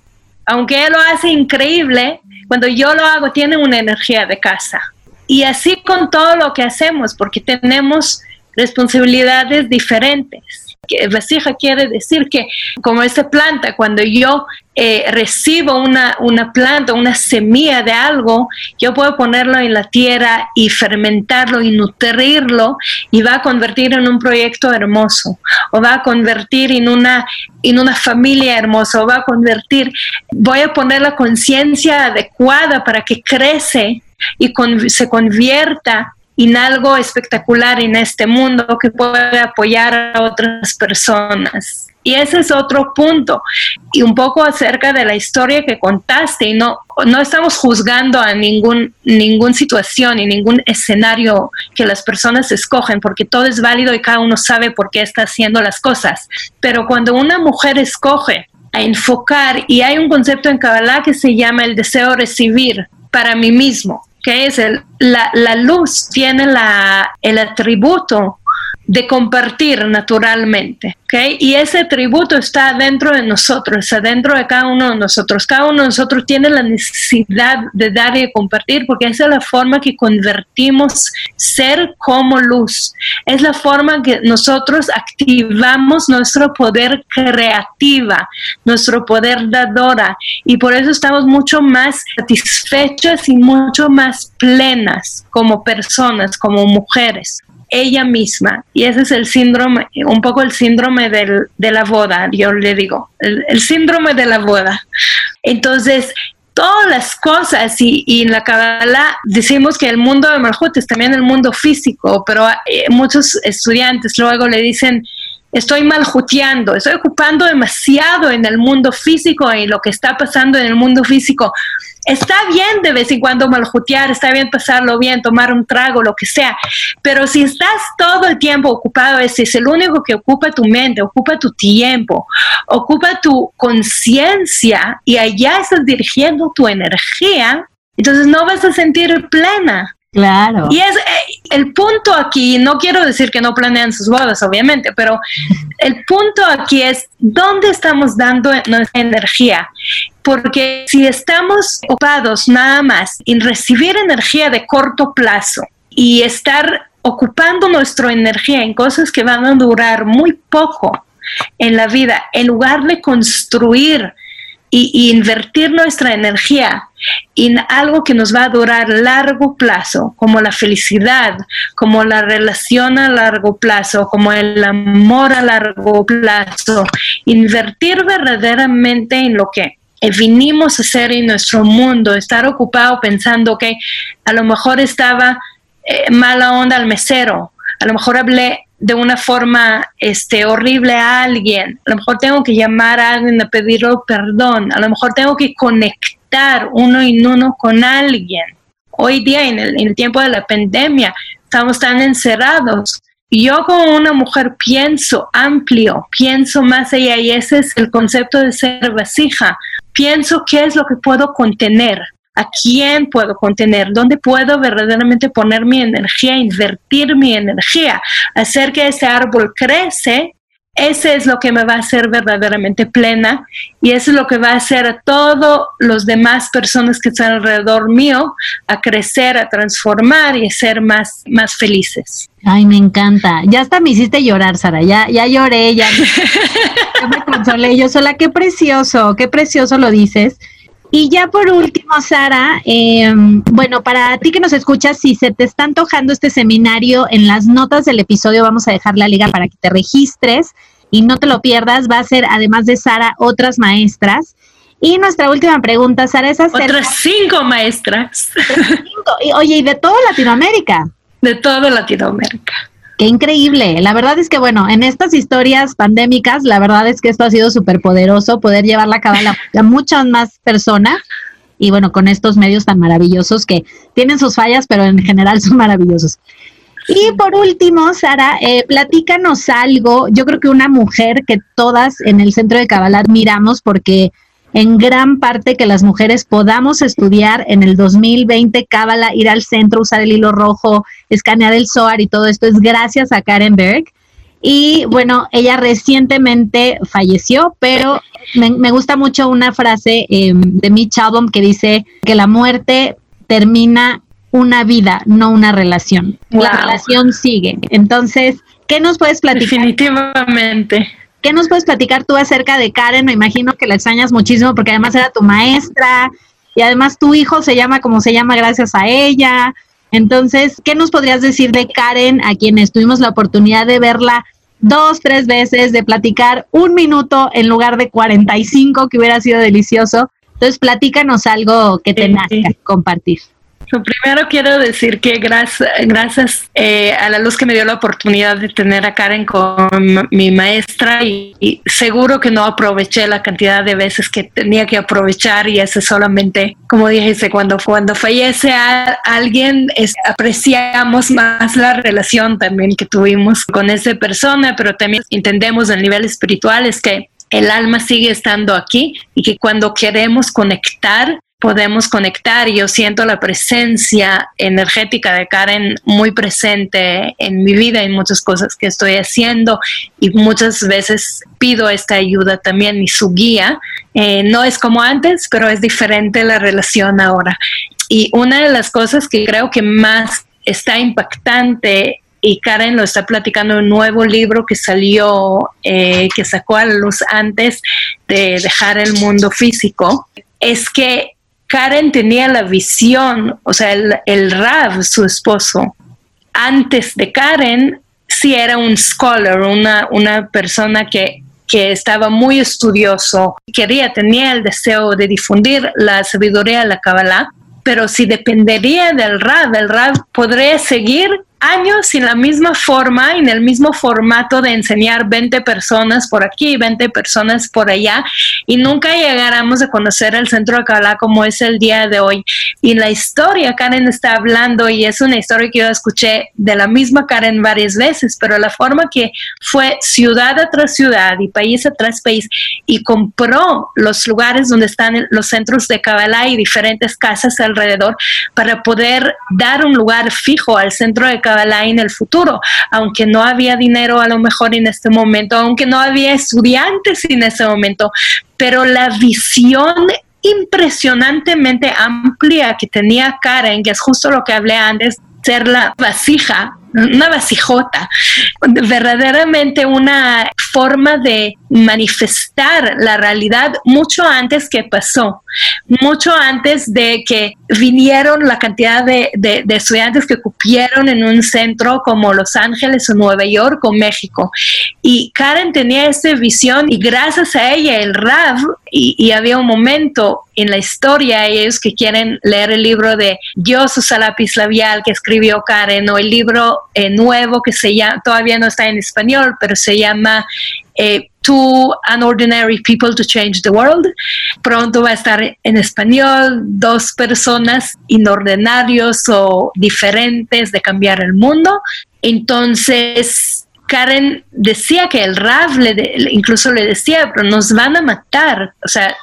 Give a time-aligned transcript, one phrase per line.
[0.46, 4.82] Aunque él lo hace increíble, cuando yo lo hago, tiene una energía de casa.
[5.26, 8.22] Y así con todo lo que hacemos, porque tenemos
[8.56, 10.61] responsabilidades diferentes
[11.12, 12.48] vasija quiere decir que
[12.82, 18.48] como esa planta, cuando yo eh, recibo una, una planta, una semilla de algo,
[18.80, 22.78] yo puedo ponerlo en la tierra y fermentarlo y nutrirlo
[23.12, 25.38] y va a convertir en un proyecto hermoso
[25.72, 27.26] o va a convertir en una,
[27.62, 29.92] en una familia hermosa o va a convertir,
[30.32, 34.02] voy a poner la conciencia adecuada para que crece
[34.38, 34.54] y
[34.88, 41.88] se convierta en algo espectacular en este mundo que puede apoyar a otras personas.
[42.04, 43.44] Y ese es otro punto.
[43.94, 46.48] Y un poco acerca de la historia que contaste.
[46.48, 52.52] Y no, no estamos juzgando a ningún, ninguna situación y ningún escenario que las personas
[52.52, 56.28] escogen, porque todo es válido y cada uno sabe por qué está haciendo las cosas.
[56.60, 61.36] Pero cuando una mujer escoge a enfocar, y hay un concepto en Kabbalah que se
[61.36, 66.46] llama el deseo de recibir para mí mismo, que es el, la, la luz, tiene
[66.46, 68.41] la, el atributo
[68.92, 70.98] de compartir naturalmente.
[71.40, 75.48] Y ese tributo está dentro de nosotros, está dentro de cada uno de nosotros.
[75.48, 79.30] Cada uno de nosotros tiene la necesidad de dar y de compartir porque esa es
[79.30, 82.94] la forma que convertimos ser como luz.
[83.26, 88.28] Es la forma que nosotros activamos nuestro poder creativa,
[88.66, 90.18] nuestro poder dadora.
[90.44, 97.42] Y por eso estamos mucho más satisfechas y mucho más plenas como personas, como mujeres
[97.72, 98.64] ella misma.
[98.74, 102.76] Y ese es el síndrome, un poco el síndrome del, de la boda, yo le
[102.76, 104.86] digo, el, síndrome de la boda.
[105.42, 106.14] Entonces,
[106.54, 111.14] todas las cosas y, en la Kabbalah decimos que el mundo de Malhut es también
[111.14, 115.04] el mundo físico, pero eh, muchos estudiantes luego le dicen,
[115.52, 120.66] estoy maljuteando, estoy ocupando demasiado en el mundo físico y lo que está pasando en
[120.66, 121.52] el mundo físico.
[122.06, 126.16] Está bien de vez en cuando maljutear, está bien pasarlo bien, tomar un trago, lo
[126.16, 126.58] que sea,
[127.04, 131.04] pero si estás todo el tiempo ocupado, ese es el único que ocupa tu mente,
[131.04, 132.26] ocupa tu tiempo,
[132.68, 139.96] ocupa tu conciencia y allá estás dirigiendo tu energía, entonces no vas a sentir plena.
[140.14, 140.68] Claro.
[140.70, 144.92] Y es eh, el punto aquí, no quiero decir que no planean sus bodas, obviamente,
[144.94, 145.20] pero
[145.78, 149.70] el punto aquí es dónde estamos dando nuestra energía.
[150.22, 157.70] Porque si estamos ocupados nada más en recibir energía de corto plazo y estar ocupando
[157.70, 161.06] nuestra energía en cosas que van a durar muy poco
[161.58, 164.14] en la vida, en lugar de construir
[164.70, 166.90] y, invertir nuestra energía
[167.36, 171.38] en algo que nos va a durar largo plazo, como la felicidad,
[171.76, 176.84] como la relación a largo plazo, como el amor a largo plazo,
[177.26, 179.78] invertir verdaderamente en lo que
[180.18, 183.78] vinimos a hacer en nuestro mundo, estar ocupado pensando que
[184.26, 185.40] a lo mejor estaba
[185.86, 191.22] eh, mala onda al mesero, a lo mejor hablé de una forma este, horrible a
[191.22, 195.14] alguien, a lo mejor tengo que llamar a alguien a pedirle perdón, a lo mejor
[195.14, 198.44] tengo que conectar uno en uno con alguien.
[198.90, 201.14] Hoy día, en el, en el tiempo de la pandemia,
[201.44, 203.02] estamos tan encerrados.
[203.30, 208.52] Yo como una mujer pienso amplio, pienso más allá y ese es el concepto de
[208.52, 209.58] ser vasija.
[209.94, 212.02] Pienso qué es lo que puedo contener,
[212.36, 218.02] a quién puedo contener, dónde puedo verdaderamente poner mi energía, invertir mi energía,
[218.36, 220.34] hacer que ese árbol crece,
[220.74, 223.46] ese es lo que me va a hacer verdaderamente plena
[223.82, 227.34] y eso es lo que va a hacer a todas las demás personas que están
[227.34, 228.34] alrededor mío
[228.68, 232.30] a crecer, a transformar y a ser más, más felices.
[232.46, 233.42] Ay, me encanta.
[233.48, 234.82] Ya hasta me hiciste llorar, Sara.
[234.82, 235.88] Ya, ya lloré, ya
[237.02, 238.14] ya me consolé yo sola.
[238.14, 240.40] Qué precioso, qué precioso lo dices.
[240.94, 245.46] Y ya por último, Sara, em, bueno, para ti que nos escuchas, si se te
[245.46, 249.48] está antojando este seminario, en las notas del episodio vamos a dejar la liga para
[249.48, 250.52] que te registres
[250.92, 251.88] y no te lo pierdas.
[251.90, 254.36] Va a ser, además de Sara, otras maestras.
[254.82, 256.64] Y nuestra última pregunta, Sara, es hacer...
[256.64, 258.32] Otras cinco maestras.
[258.48, 259.38] Cinco.
[259.38, 260.90] oye, ¿y de toda Latinoamérica?
[261.22, 262.71] De toda Latinoamérica.
[263.02, 263.82] Qué increíble.
[263.82, 267.32] La verdad es que, bueno, en estas historias pandémicas, la verdad es que esto ha
[267.32, 269.18] sido súper poderoso, poder llevarla a cabo
[269.56, 271.02] a muchas más personas.
[271.58, 275.58] Y bueno, con estos medios tan maravillosos que tienen sus fallas, pero en general son
[275.58, 276.20] maravillosos.
[276.90, 280.08] Y por último, Sara, eh, platícanos algo.
[280.10, 284.12] Yo creo que una mujer que todas en el centro de Cabal admiramos porque
[284.54, 289.82] en gran parte que las mujeres podamos estudiar en el 2020 Cábala, ir al centro,
[289.82, 293.86] usar el hilo rojo, escanear el SOAR y todo esto es gracias a Karen Berg.
[294.42, 298.02] Y bueno, ella recientemente falleció, pero
[298.34, 302.96] me, gusta mucho una frase em, de Mitch Albom que dice que la muerte
[303.28, 306.18] termina una vida, no una relación.
[306.30, 307.58] La relación sigue.
[307.70, 309.60] Entonces, ¿qué nos puedes platicar?
[309.60, 310.88] Definitivamente.
[311.22, 313.06] ¿Qué nos puedes platicar tú acerca de Karen?
[313.06, 316.10] Me imagino que la extrañas muchísimo porque además era tu maestra
[316.56, 319.54] y además tu hijo se llama como se llama gracias a ella.
[319.92, 324.26] Entonces, ¿qué nos podrías decir de Karen, a quienes tuvimos la oportunidad de verla
[324.60, 330.10] dos, tres veces, de platicar un minuto en lugar de 45, que hubiera sido delicioso?
[330.34, 333.20] Entonces, platícanos algo que tengas que compartir.
[333.72, 338.38] Primero quiero decir que gracias, gracias eh, a la luz que me dio la oportunidad
[338.38, 339.70] de tener a Karen con
[340.12, 345.48] mi maestra y, seguro que no aproveché la cantidad de veces que tenía que aprovechar
[345.48, 349.68] y ese solamente, como dije, cuando, cuando fallece a alguien
[350.06, 356.06] apreciamos más la relación también que tuvimos con esa persona, pero también entendemos el nivel
[356.06, 362.48] espiritual es que el alma sigue estando aquí y que cuando queremos conectar podemos conectar
[362.48, 368.56] yo siento la presencia energética de Karen muy presente en mi vida, en muchas cosas
[368.56, 369.60] que estoy haciendo
[370.00, 373.60] y muchas veces pido esta ayuda también y su guía.
[373.96, 377.38] Eh, no es como antes, pero es diferente la relación ahora.
[377.90, 383.08] Y una de las cosas que creo que más está impactante y Karen lo está
[383.08, 387.64] platicando un nuevo libro que salió, eh, que sacó a la luz antes
[388.08, 390.08] de dejar el mundo físico,
[390.40, 391.16] es que
[391.52, 395.76] Karen tenía la visión, o sea, el, el Rav, su esposo,
[396.32, 403.36] antes de Karen, sí era un scholar, una, una persona que, que estaba muy estudioso,
[403.54, 407.32] quería, tenía el deseo de difundir la sabiduría de la Kabbalah,
[407.64, 411.10] pero si dependería del Rav, el Rav podría seguir
[411.42, 416.56] años en la misma forma, en el mismo formato de enseñar 20 personas por aquí,
[416.58, 418.06] 20 personas por allá,
[418.46, 422.24] y nunca llegáramos a conocer el centro de Kabbalah como es el día de hoy.
[422.62, 426.68] Y la historia, Karen está hablando, y es una historia que yo escuché de la
[426.68, 432.02] misma Karen varias veces, pero la forma que fue ciudad tras ciudad y país tras
[432.02, 432.28] país
[432.66, 437.96] y compró los lugares donde están los centros de Kabbalah y diferentes casas alrededor
[438.34, 442.40] para poder dar un lugar fijo al centro de Kabbalah en el futuro,
[442.72, 447.24] aunque no había dinero a lo mejor en este momento, aunque no había estudiantes en
[447.24, 447.92] ese momento,
[448.38, 449.88] pero la visión
[450.22, 456.58] impresionantemente amplia que tenía Karen, que es justo lo que hablé antes, ser la vasija
[456.74, 457.90] una vasijota,
[458.42, 465.24] verdaderamente una forma de manifestar la realidad mucho antes que pasó,
[465.68, 469.12] mucho antes de que vinieron la cantidad de,
[469.50, 474.32] estudiantes que cupieron en un centro como Los Ángeles o Nueva York o México.
[474.82, 478.40] Y Karen tenía esa visión y gracias a ella el RAV,
[478.72, 483.78] y, había un momento en la historia, ellos que quieren leer el libro de Dios
[483.78, 488.40] usa lápiz labial que escribió Karen o el libro eh, nuevo que se llama, todavía
[488.40, 490.26] no está en español, pero se llama
[490.76, 493.94] eh, Two Unordinary People to Change the World.
[494.42, 501.62] Pronto va a estar en español, dos personas inordinarios o diferentes de cambiar el mundo.
[502.02, 505.74] Entonces, Karen decía que el Rav le
[506.12, 508.54] incluso le decía, pero nos van a matar.
[508.66, 508.94] O sea,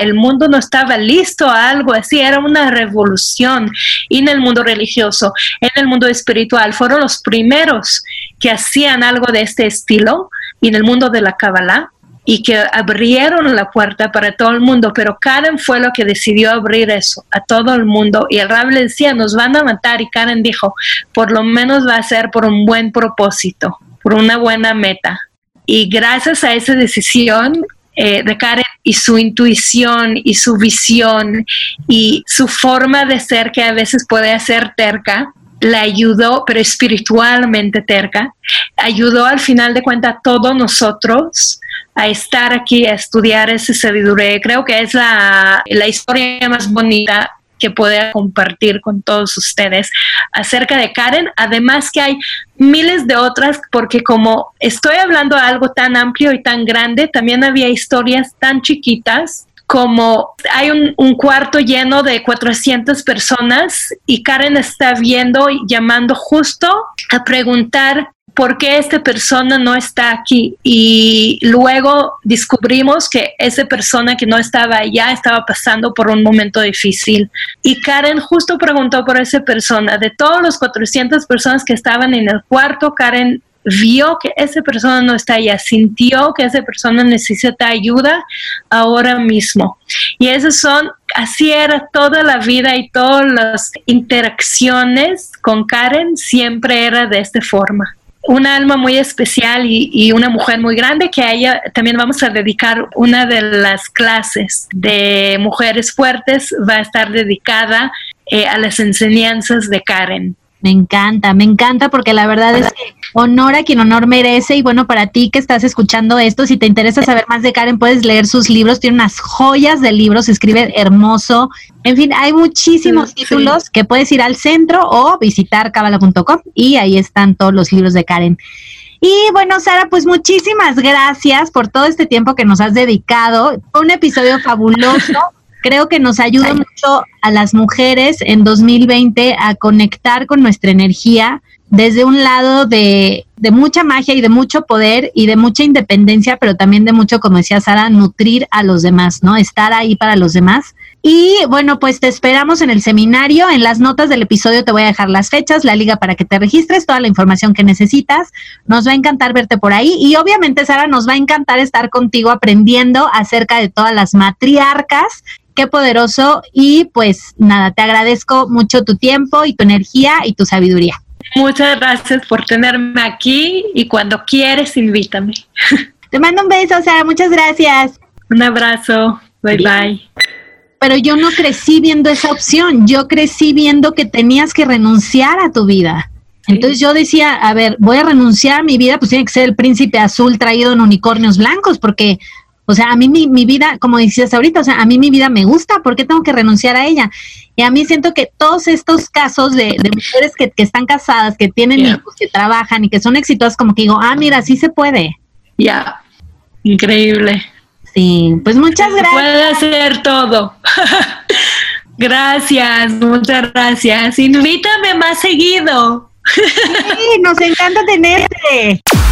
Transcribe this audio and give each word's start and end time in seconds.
el 0.00 0.14
mundo 0.14 0.48
no 0.48 0.58
estaba 0.58 0.98
listo 0.98 1.46
a 1.48 1.70
algo 1.70 1.94
así, 1.94 2.18
era 2.18 2.40
una 2.40 2.72
revolución. 2.72 3.70
Y 4.08 4.18
en 4.18 4.28
el 4.28 4.40
mundo 4.40 4.64
religioso, 4.64 5.32
en 5.60 5.70
el 5.76 5.86
mundo 5.86 6.08
espiritual, 6.08 6.72
fueron 6.72 6.98
los 6.98 7.22
primeros 7.22 8.02
que 8.40 8.50
hacían 8.50 9.04
algo 9.04 9.30
de 9.30 9.42
este 9.42 9.66
estilo. 9.66 10.30
Y 10.60 10.66
en 10.66 10.74
el 10.74 10.82
mundo 10.82 11.08
de 11.08 11.20
la 11.20 11.36
Kabbalah, 11.36 11.92
y 12.24 12.42
que 12.42 12.56
abrieron 12.72 13.54
la 13.54 13.70
puerta 13.70 14.10
para 14.10 14.32
todo 14.32 14.50
el 14.50 14.60
mundo, 14.60 14.92
pero 14.92 15.16
Karen 15.20 15.60
fue 15.60 15.78
lo 15.78 15.92
que 15.94 16.04
decidió 16.04 16.50
abrir 16.50 16.90
eso 16.90 17.24
a 17.30 17.40
todo 17.40 17.72
el 17.74 17.84
mundo 17.84 18.26
y 18.30 18.38
el 18.38 18.48
Rab 18.48 18.68
le 18.70 18.82
decía, 18.82 19.12
nos 19.12 19.34
van 19.34 19.56
a 19.56 19.64
matar 19.64 20.00
y 20.00 20.08
Karen 20.08 20.42
dijo, 20.42 20.74
por 21.12 21.32
lo 21.32 21.42
menos 21.42 21.86
va 21.86 21.96
a 21.96 22.02
ser 22.04 22.30
por 22.30 22.44
un 22.44 22.64
buen 22.64 22.92
propósito 22.92 23.76
por 24.02 24.14
una 24.14 24.36
buena 24.36 24.74
meta. 24.74 25.18
Y 25.66 25.88
gracias 25.88 26.44
a 26.44 26.54
esa 26.54 26.74
decisión 26.74 27.64
eh, 27.94 28.22
de 28.22 28.36
Karen 28.38 28.64
y 28.82 28.94
su 28.94 29.18
intuición 29.18 30.14
y 30.16 30.34
su 30.34 30.56
visión 30.56 31.44
y 31.86 32.24
su 32.26 32.48
forma 32.48 33.04
de 33.04 33.20
ser 33.20 33.52
que 33.52 33.62
a 33.62 33.72
veces 33.72 34.06
puede 34.08 34.38
ser 34.40 34.72
terca, 34.76 35.32
la 35.60 35.82
ayudó, 35.82 36.44
pero 36.46 36.58
espiritualmente 36.58 37.82
terca, 37.82 38.34
ayudó 38.76 39.26
al 39.26 39.38
final 39.38 39.74
de 39.74 39.82
cuentas 39.82 40.16
a 40.16 40.20
todos 40.22 40.56
nosotros 40.56 41.60
a 41.94 42.08
estar 42.08 42.52
aquí, 42.52 42.86
a 42.86 42.94
estudiar 42.94 43.50
ese 43.50 43.74
sabiduría. 43.74 44.40
Creo 44.40 44.64
que 44.64 44.80
es 44.80 44.94
la, 44.94 45.62
la 45.66 45.86
historia 45.86 46.48
más 46.48 46.70
bonita 46.72 47.30
que 47.62 47.70
pueda 47.70 48.10
compartir 48.10 48.80
con 48.80 49.02
todos 49.02 49.36
ustedes 49.36 49.88
acerca 50.32 50.76
de 50.76 50.92
Karen. 50.92 51.28
Además 51.36 51.92
que 51.92 52.00
hay 52.00 52.18
miles 52.56 53.06
de 53.06 53.14
otras, 53.14 53.60
porque 53.70 54.02
como 54.02 54.52
estoy 54.58 54.96
hablando 54.96 55.36
de 55.36 55.42
algo 55.42 55.68
tan 55.70 55.96
amplio 55.96 56.32
y 56.32 56.42
tan 56.42 56.64
grande, 56.64 57.06
también 57.06 57.44
había 57.44 57.68
historias 57.68 58.34
tan 58.40 58.62
chiquitas 58.62 59.46
como 59.66 60.34
hay 60.52 60.70
un, 60.70 60.92
un, 60.98 61.14
cuarto 61.14 61.58
lleno 61.58 62.02
de 62.02 62.22
400 62.22 63.04
personas 63.04 63.94
y 64.04 64.22
Karen 64.22 64.58
está 64.58 64.92
viendo 64.94 65.48
y 65.48 65.60
llamando 65.66 66.14
justo 66.14 66.68
a 67.10 67.24
preguntar 67.24 68.11
por 68.34 68.58
qué 68.58 68.78
esta 68.78 69.02
persona 69.02 69.58
no 69.58 69.74
está 69.74 70.12
aquí. 70.12 70.56
Y 70.62 71.38
luego 71.42 72.14
descubrimos 72.24 73.08
que 73.08 73.34
esa 73.38 73.64
persona 73.66 74.16
que 74.16 74.26
no 74.26 74.38
estaba 74.38 74.78
allá 74.78 75.12
estaba 75.12 75.44
pasando 75.44 75.92
por 75.92 76.10
un 76.10 76.22
momento 76.22 76.60
difícil. 76.60 77.30
Y 77.62 77.80
Karen 77.80 78.20
justo 78.20 78.58
preguntó 78.58 79.04
por 79.04 79.20
esa 79.20 79.40
persona. 79.40 79.98
De 79.98 80.10
todos 80.10 80.42
los 80.42 80.58
400 80.58 81.26
personas 81.26 81.64
que 81.64 81.74
estaban 81.74 82.14
en 82.14 82.28
el 82.28 82.42
cuarto, 82.48 82.94
Karen 82.94 83.42
vio 83.64 84.18
que 84.20 84.32
esa 84.36 84.60
persona 84.62 85.02
no 85.02 85.14
está 85.14 85.34
allá, 85.34 85.56
sintió 85.56 86.34
que 86.36 86.44
esa 86.44 86.62
persona 86.62 87.04
necesita 87.04 87.68
ayuda 87.68 88.24
ahora 88.70 89.18
mismo. 89.18 89.78
Y 90.18 90.28
esas 90.28 90.58
son, 90.58 90.90
así 91.14 91.52
era 91.52 91.88
toda 91.92 92.24
la 92.24 92.38
vida 92.38 92.76
y 92.76 92.90
todas 92.90 93.30
las 93.30 93.70
interacciones 93.86 95.30
con 95.42 95.64
Karen 95.64 96.16
siempre 96.16 96.86
era 96.86 97.06
de 97.06 97.20
esta 97.20 97.40
forma 97.40 97.96
una 98.22 98.56
alma 98.56 98.76
muy 98.76 98.96
especial 98.96 99.66
y, 99.66 100.12
una 100.12 100.28
mujer 100.28 100.60
muy 100.60 100.76
grande 100.76 101.10
que 101.10 101.22
a 101.22 101.32
ella 101.32 101.62
también 101.74 101.96
vamos 101.96 102.22
a 102.22 102.28
dedicar 102.28 102.88
una 102.94 103.26
de 103.26 103.42
las 103.42 103.88
clases 103.88 104.68
de 104.72 105.36
mujeres 105.40 105.92
fuertes, 105.92 106.54
va 106.68 106.76
a 106.76 106.80
estar 106.80 107.10
dedicada 107.10 107.92
eh, 108.26 108.46
a 108.46 108.58
las 108.58 108.78
enseñanzas 108.78 109.68
de 109.68 109.82
Karen. 109.82 110.36
Me 110.62 110.70
encanta, 110.70 111.34
me 111.34 111.44
encanta 111.44 111.88
porque 111.88 112.12
la 112.12 112.26
verdad 112.26 112.56
es 112.56 112.68
que 112.68 112.94
honor 113.14 113.56
a 113.56 113.64
quien 113.64 113.80
honor 113.80 114.06
merece 114.06 114.56
y 114.56 114.62
bueno, 114.62 114.86
para 114.86 115.08
ti 115.08 115.28
que 115.28 115.40
estás 115.40 115.64
escuchando 115.64 116.18
esto, 116.18 116.46
si 116.46 116.56
te 116.56 116.66
interesa 116.66 117.02
saber 117.02 117.24
más 117.28 117.42
de 117.42 117.52
Karen, 117.52 117.78
puedes 117.78 118.04
leer 118.04 118.26
sus 118.26 118.48
libros, 118.48 118.78
tiene 118.78 118.94
unas 118.94 119.18
joyas 119.18 119.80
de 119.80 119.92
libros, 119.92 120.28
escribe 120.28 120.72
hermoso 120.76 121.50
En 121.82 121.96
fin, 121.96 122.12
hay 122.14 122.32
muchísimos 122.32 123.14
títulos 123.14 123.70
que 123.70 123.84
puedes 123.84 124.10
ir 124.12 124.22
al 124.22 124.36
centro 124.36 124.88
o 124.88 125.18
visitar 125.18 125.72
cabala.com 125.72 126.38
y 126.54 126.76
ahí 126.76 126.96
están 126.96 127.34
todos 127.34 127.52
los 127.52 127.72
libros 127.72 127.92
de 127.92 128.04
Karen. 128.04 128.38
Y 129.00 129.32
bueno, 129.32 129.58
Sara, 129.58 129.88
pues 129.90 130.06
muchísimas 130.06 130.76
gracias 130.76 131.50
por 131.50 131.66
todo 131.66 131.86
este 131.86 132.06
tiempo 132.06 132.36
que 132.36 132.44
nos 132.44 132.60
has 132.60 132.72
dedicado. 132.72 133.60
Un 133.74 133.90
episodio 133.90 134.38
fabuloso. 134.38 135.12
Creo 135.62 135.88
que 135.88 136.00
nos 136.00 136.20
ayuda 136.20 136.54
mucho 136.54 137.04
a 137.22 137.30
las 137.30 137.54
mujeres 137.54 138.16
en 138.20 138.44
2020 138.44 139.36
a 139.38 139.54
conectar 139.54 140.26
con 140.26 140.42
nuestra 140.42 140.70
energía 140.70 141.42
desde 141.70 142.04
un 142.04 142.22
lado 142.22 142.66
de, 142.66 143.24
de, 143.38 143.50
mucha 143.50 143.82
magia 143.82 144.14
y 144.14 144.20
de 144.20 144.28
mucho 144.28 144.66
poder 144.66 145.10
y 145.14 145.24
de 145.24 145.36
mucha 145.36 145.62
independencia, 145.64 146.36
pero 146.36 146.54
también 146.54 146.84
de 146.84 146.92
mucho, 146.92 147.18
como 147.18 147.38
decía 147.38 147.62
Sara, 147.62 147.88
nutrir 147.88 148.46
a 148.50 148.62
los 148.62 148.82
demás, 148.82 149.22
¿no? 149.22 149.38
Estar 149.38 149.72
ahí 149.72 149.96
para 149.96 150.16
los 150.16 150.34
demás. 150.34 150.74
Y 151.04 151.34
bueno, 151.48 151.80
pues 151.80 151.98
te 151.98 152.06
esperamos 152.06 152.60
en 152.60 152.70
el 152.70 152.80
seminario. 152.80 153.50
En 153.50 153.62
las 153.62 153.80
notas 153.80 154.08
del 154.08 154.22
episodio 154.22 154.64
te 154.64 154.70
voy 154.70 154.82
a 154.82 154.86
dejar 154.86 155.10
las 155.10 155.30
fechas, 155.30 155.64
la 155.64 155.74
liga 155.74 155.96
para 155.96 156.14
que 156.14 156.24
te 156.24 156.38
registres, 156.38 156.86
toda 156.86 157.00
la 157.00 157.08
información 157.08 157.54
que 157.54 157.64
necesitas. 157.64 158.30
Nos 158.66 158.86
va 158.86 158.92
a 158.92 158.94
encantar 158.94 159.32
verte 159.32 159.58
por 159.58 159.72
ahí. 159.72 159.96
Y 159.98 160.14
obviamente, 160.14 160.64
Sara, 160.64 160.86
nos 160.86 161.08
va 161.08 161.14
a 161.14 161.16
encantar 161.16 161.58
estar 161.58 161.90
contigo 161.90 162.30
aprendiendo 162.30 163.08
acerca 163.12 163.58
de 163.58 163.68
todas 163.68 163.92
las 163.92 164.14
matriarcas. 164.14 165.24
Qué 165.54 165.66
poderoso. 165.66 166.42
Y 166.52 166.86
pues 166.86 167.34
nada, 167.36 167.70
te 167.72 167.82
agradezco 167.82 168.48
mucho 168.48 168.84
tu 168.84 168.96
tiempo 168.96 169.44
y 169.44 169.54
tu 169.54 169.64
energía 169.64 170.14
y 170.24 170.34
tu 170.34 170.46
sabiduría. 170.46 170.94
Muchas 171.36 171.78
gracias 171.78 172.26
por 172.26 172.44
tenerme 172.44 173.00
aquí 173.00 173.64
y 173.74 173.88
cuando 173.88 174.22
quieres, 174.26 174.76
invítame. 174.76 175.32
Te 176.10 176.18
mando 176.18 176.42
un 176.42 176.48
beso, 176.48 176.74
Sara. 176.82 177.04
Muchas 177.04 177.30
gracias. 177.30 177.98
Un 178.28 178.42
abrazo. 178.42 179.20
Bye 179.42 179.56
bye 179.56 180.00
pero 180.82 180.96
yo 180.96 181.14
no 181.14 181.30
crecí 181.30 181.78
viendo 181.78 182.10
esa 182.10 182.32
opción, 182.32 182.88
yo 182.88 183.06
crecí 183.06 183.52
viendo 183.52 183.92
que 183.92 184.04
tenías 184.04 184.52
que 184.52 184.64
renunciar 184.64 185.38
a 185.38 185.52
tu 185.52 185.64
vida. 185.64 186.10
Entonces 186.48 186.80
yo 186.80 186.92
decía, 186.92 187.34
a 187.34 187.54
ver, 187.54 187.76
voy 187.78 187.98
a 187.98 188.02
renunciar 188.02 188.58
a 188.60 188.62
mi 188.64 188.78
vida, 188.78 188.98
pues 188.98 189.10
tiene 189.10 189.24
que 189.24 189.32
ser 189.32 189.44
el 189.44 189.54
príncipe 189.54 190.00
azul 190.00 190.40
traído 190.40 190.72
en 190.72 190.80
unicornios 190.80 191.38
blancos, 191.38 191.78
porque, 191.78 192.18
o 192.64 192.74
sea, 192.74 192.92
a 192.92 192.96
mí 192.96 193.08
mi, 193.08 193.44
vida, 193.44 193.76
como 193.78 193.98
decías 193.98 194.32
ahorita, 194.32 194.60
o 194.60 194.64
sea, 194.64 194.80
a 194.80 194.86
mí 194.86 194.98
mi 194.98 195.10
vida 195.10 195.28
me 195.28 195.44
gusta, 195.44 195.82
¿por 195.82 195.96
qué 195.96 196.04
tengo 196.04 196.22
que 196.22 196.32
renunciar 196.32 196.76
a 196.76 196.86
ella? 196.86 197.10
Y 197.56 197.62
a 197.62 197.70
mí 197.70 197.84
siento 197.84 198.14
que 198.14 198.30
todos 198.36 198.68
estos 198.68 199.10
casos 199.10 199.52
de, 199.52 199.76
mujeres 199.94 200.32
que, 200.36 200.52
están 200.56 200.86
casadas, 200.86 201.36
que 201.36 201.48
tienen 201.48 201.80
hijos, 201.80 202.14
que 202.16 202.28
trabajan 202.28 202.84
y 202.84 202.88
que 202.88 203.00
son 203.00 203.16
exitosas, 203.16 203.56
como 203.56 203.74
que 203.74 203.82
digo, 203.82 203.98
ah, 204.00 204.14
mira, 204.16 204.42
sí 204.42 204.56
se 204.56 204.68
puede. 204.68 205.18
Ya, 205.58 206.02
increíble. 206.62 207.42
Sí, 207.94 208.36
pues 208.42 208.56
muchas 208.56 208.90
gracias. 208.90 209.12
Puede 209.12 209.44
hacer 209.44 210.02
todo. 210.02 210.54
gracias, 211.98 212.92
muchas 212.92 213.52
gracias. 213.52 214.18
Invítame 214.18 214.94
más 214.94 215.20
seguido. 215.20 216.10
sí, 216.34 217.20
nos 217.20 217.40
encanta 217.40 217.84
tenerte. 217.84 218.82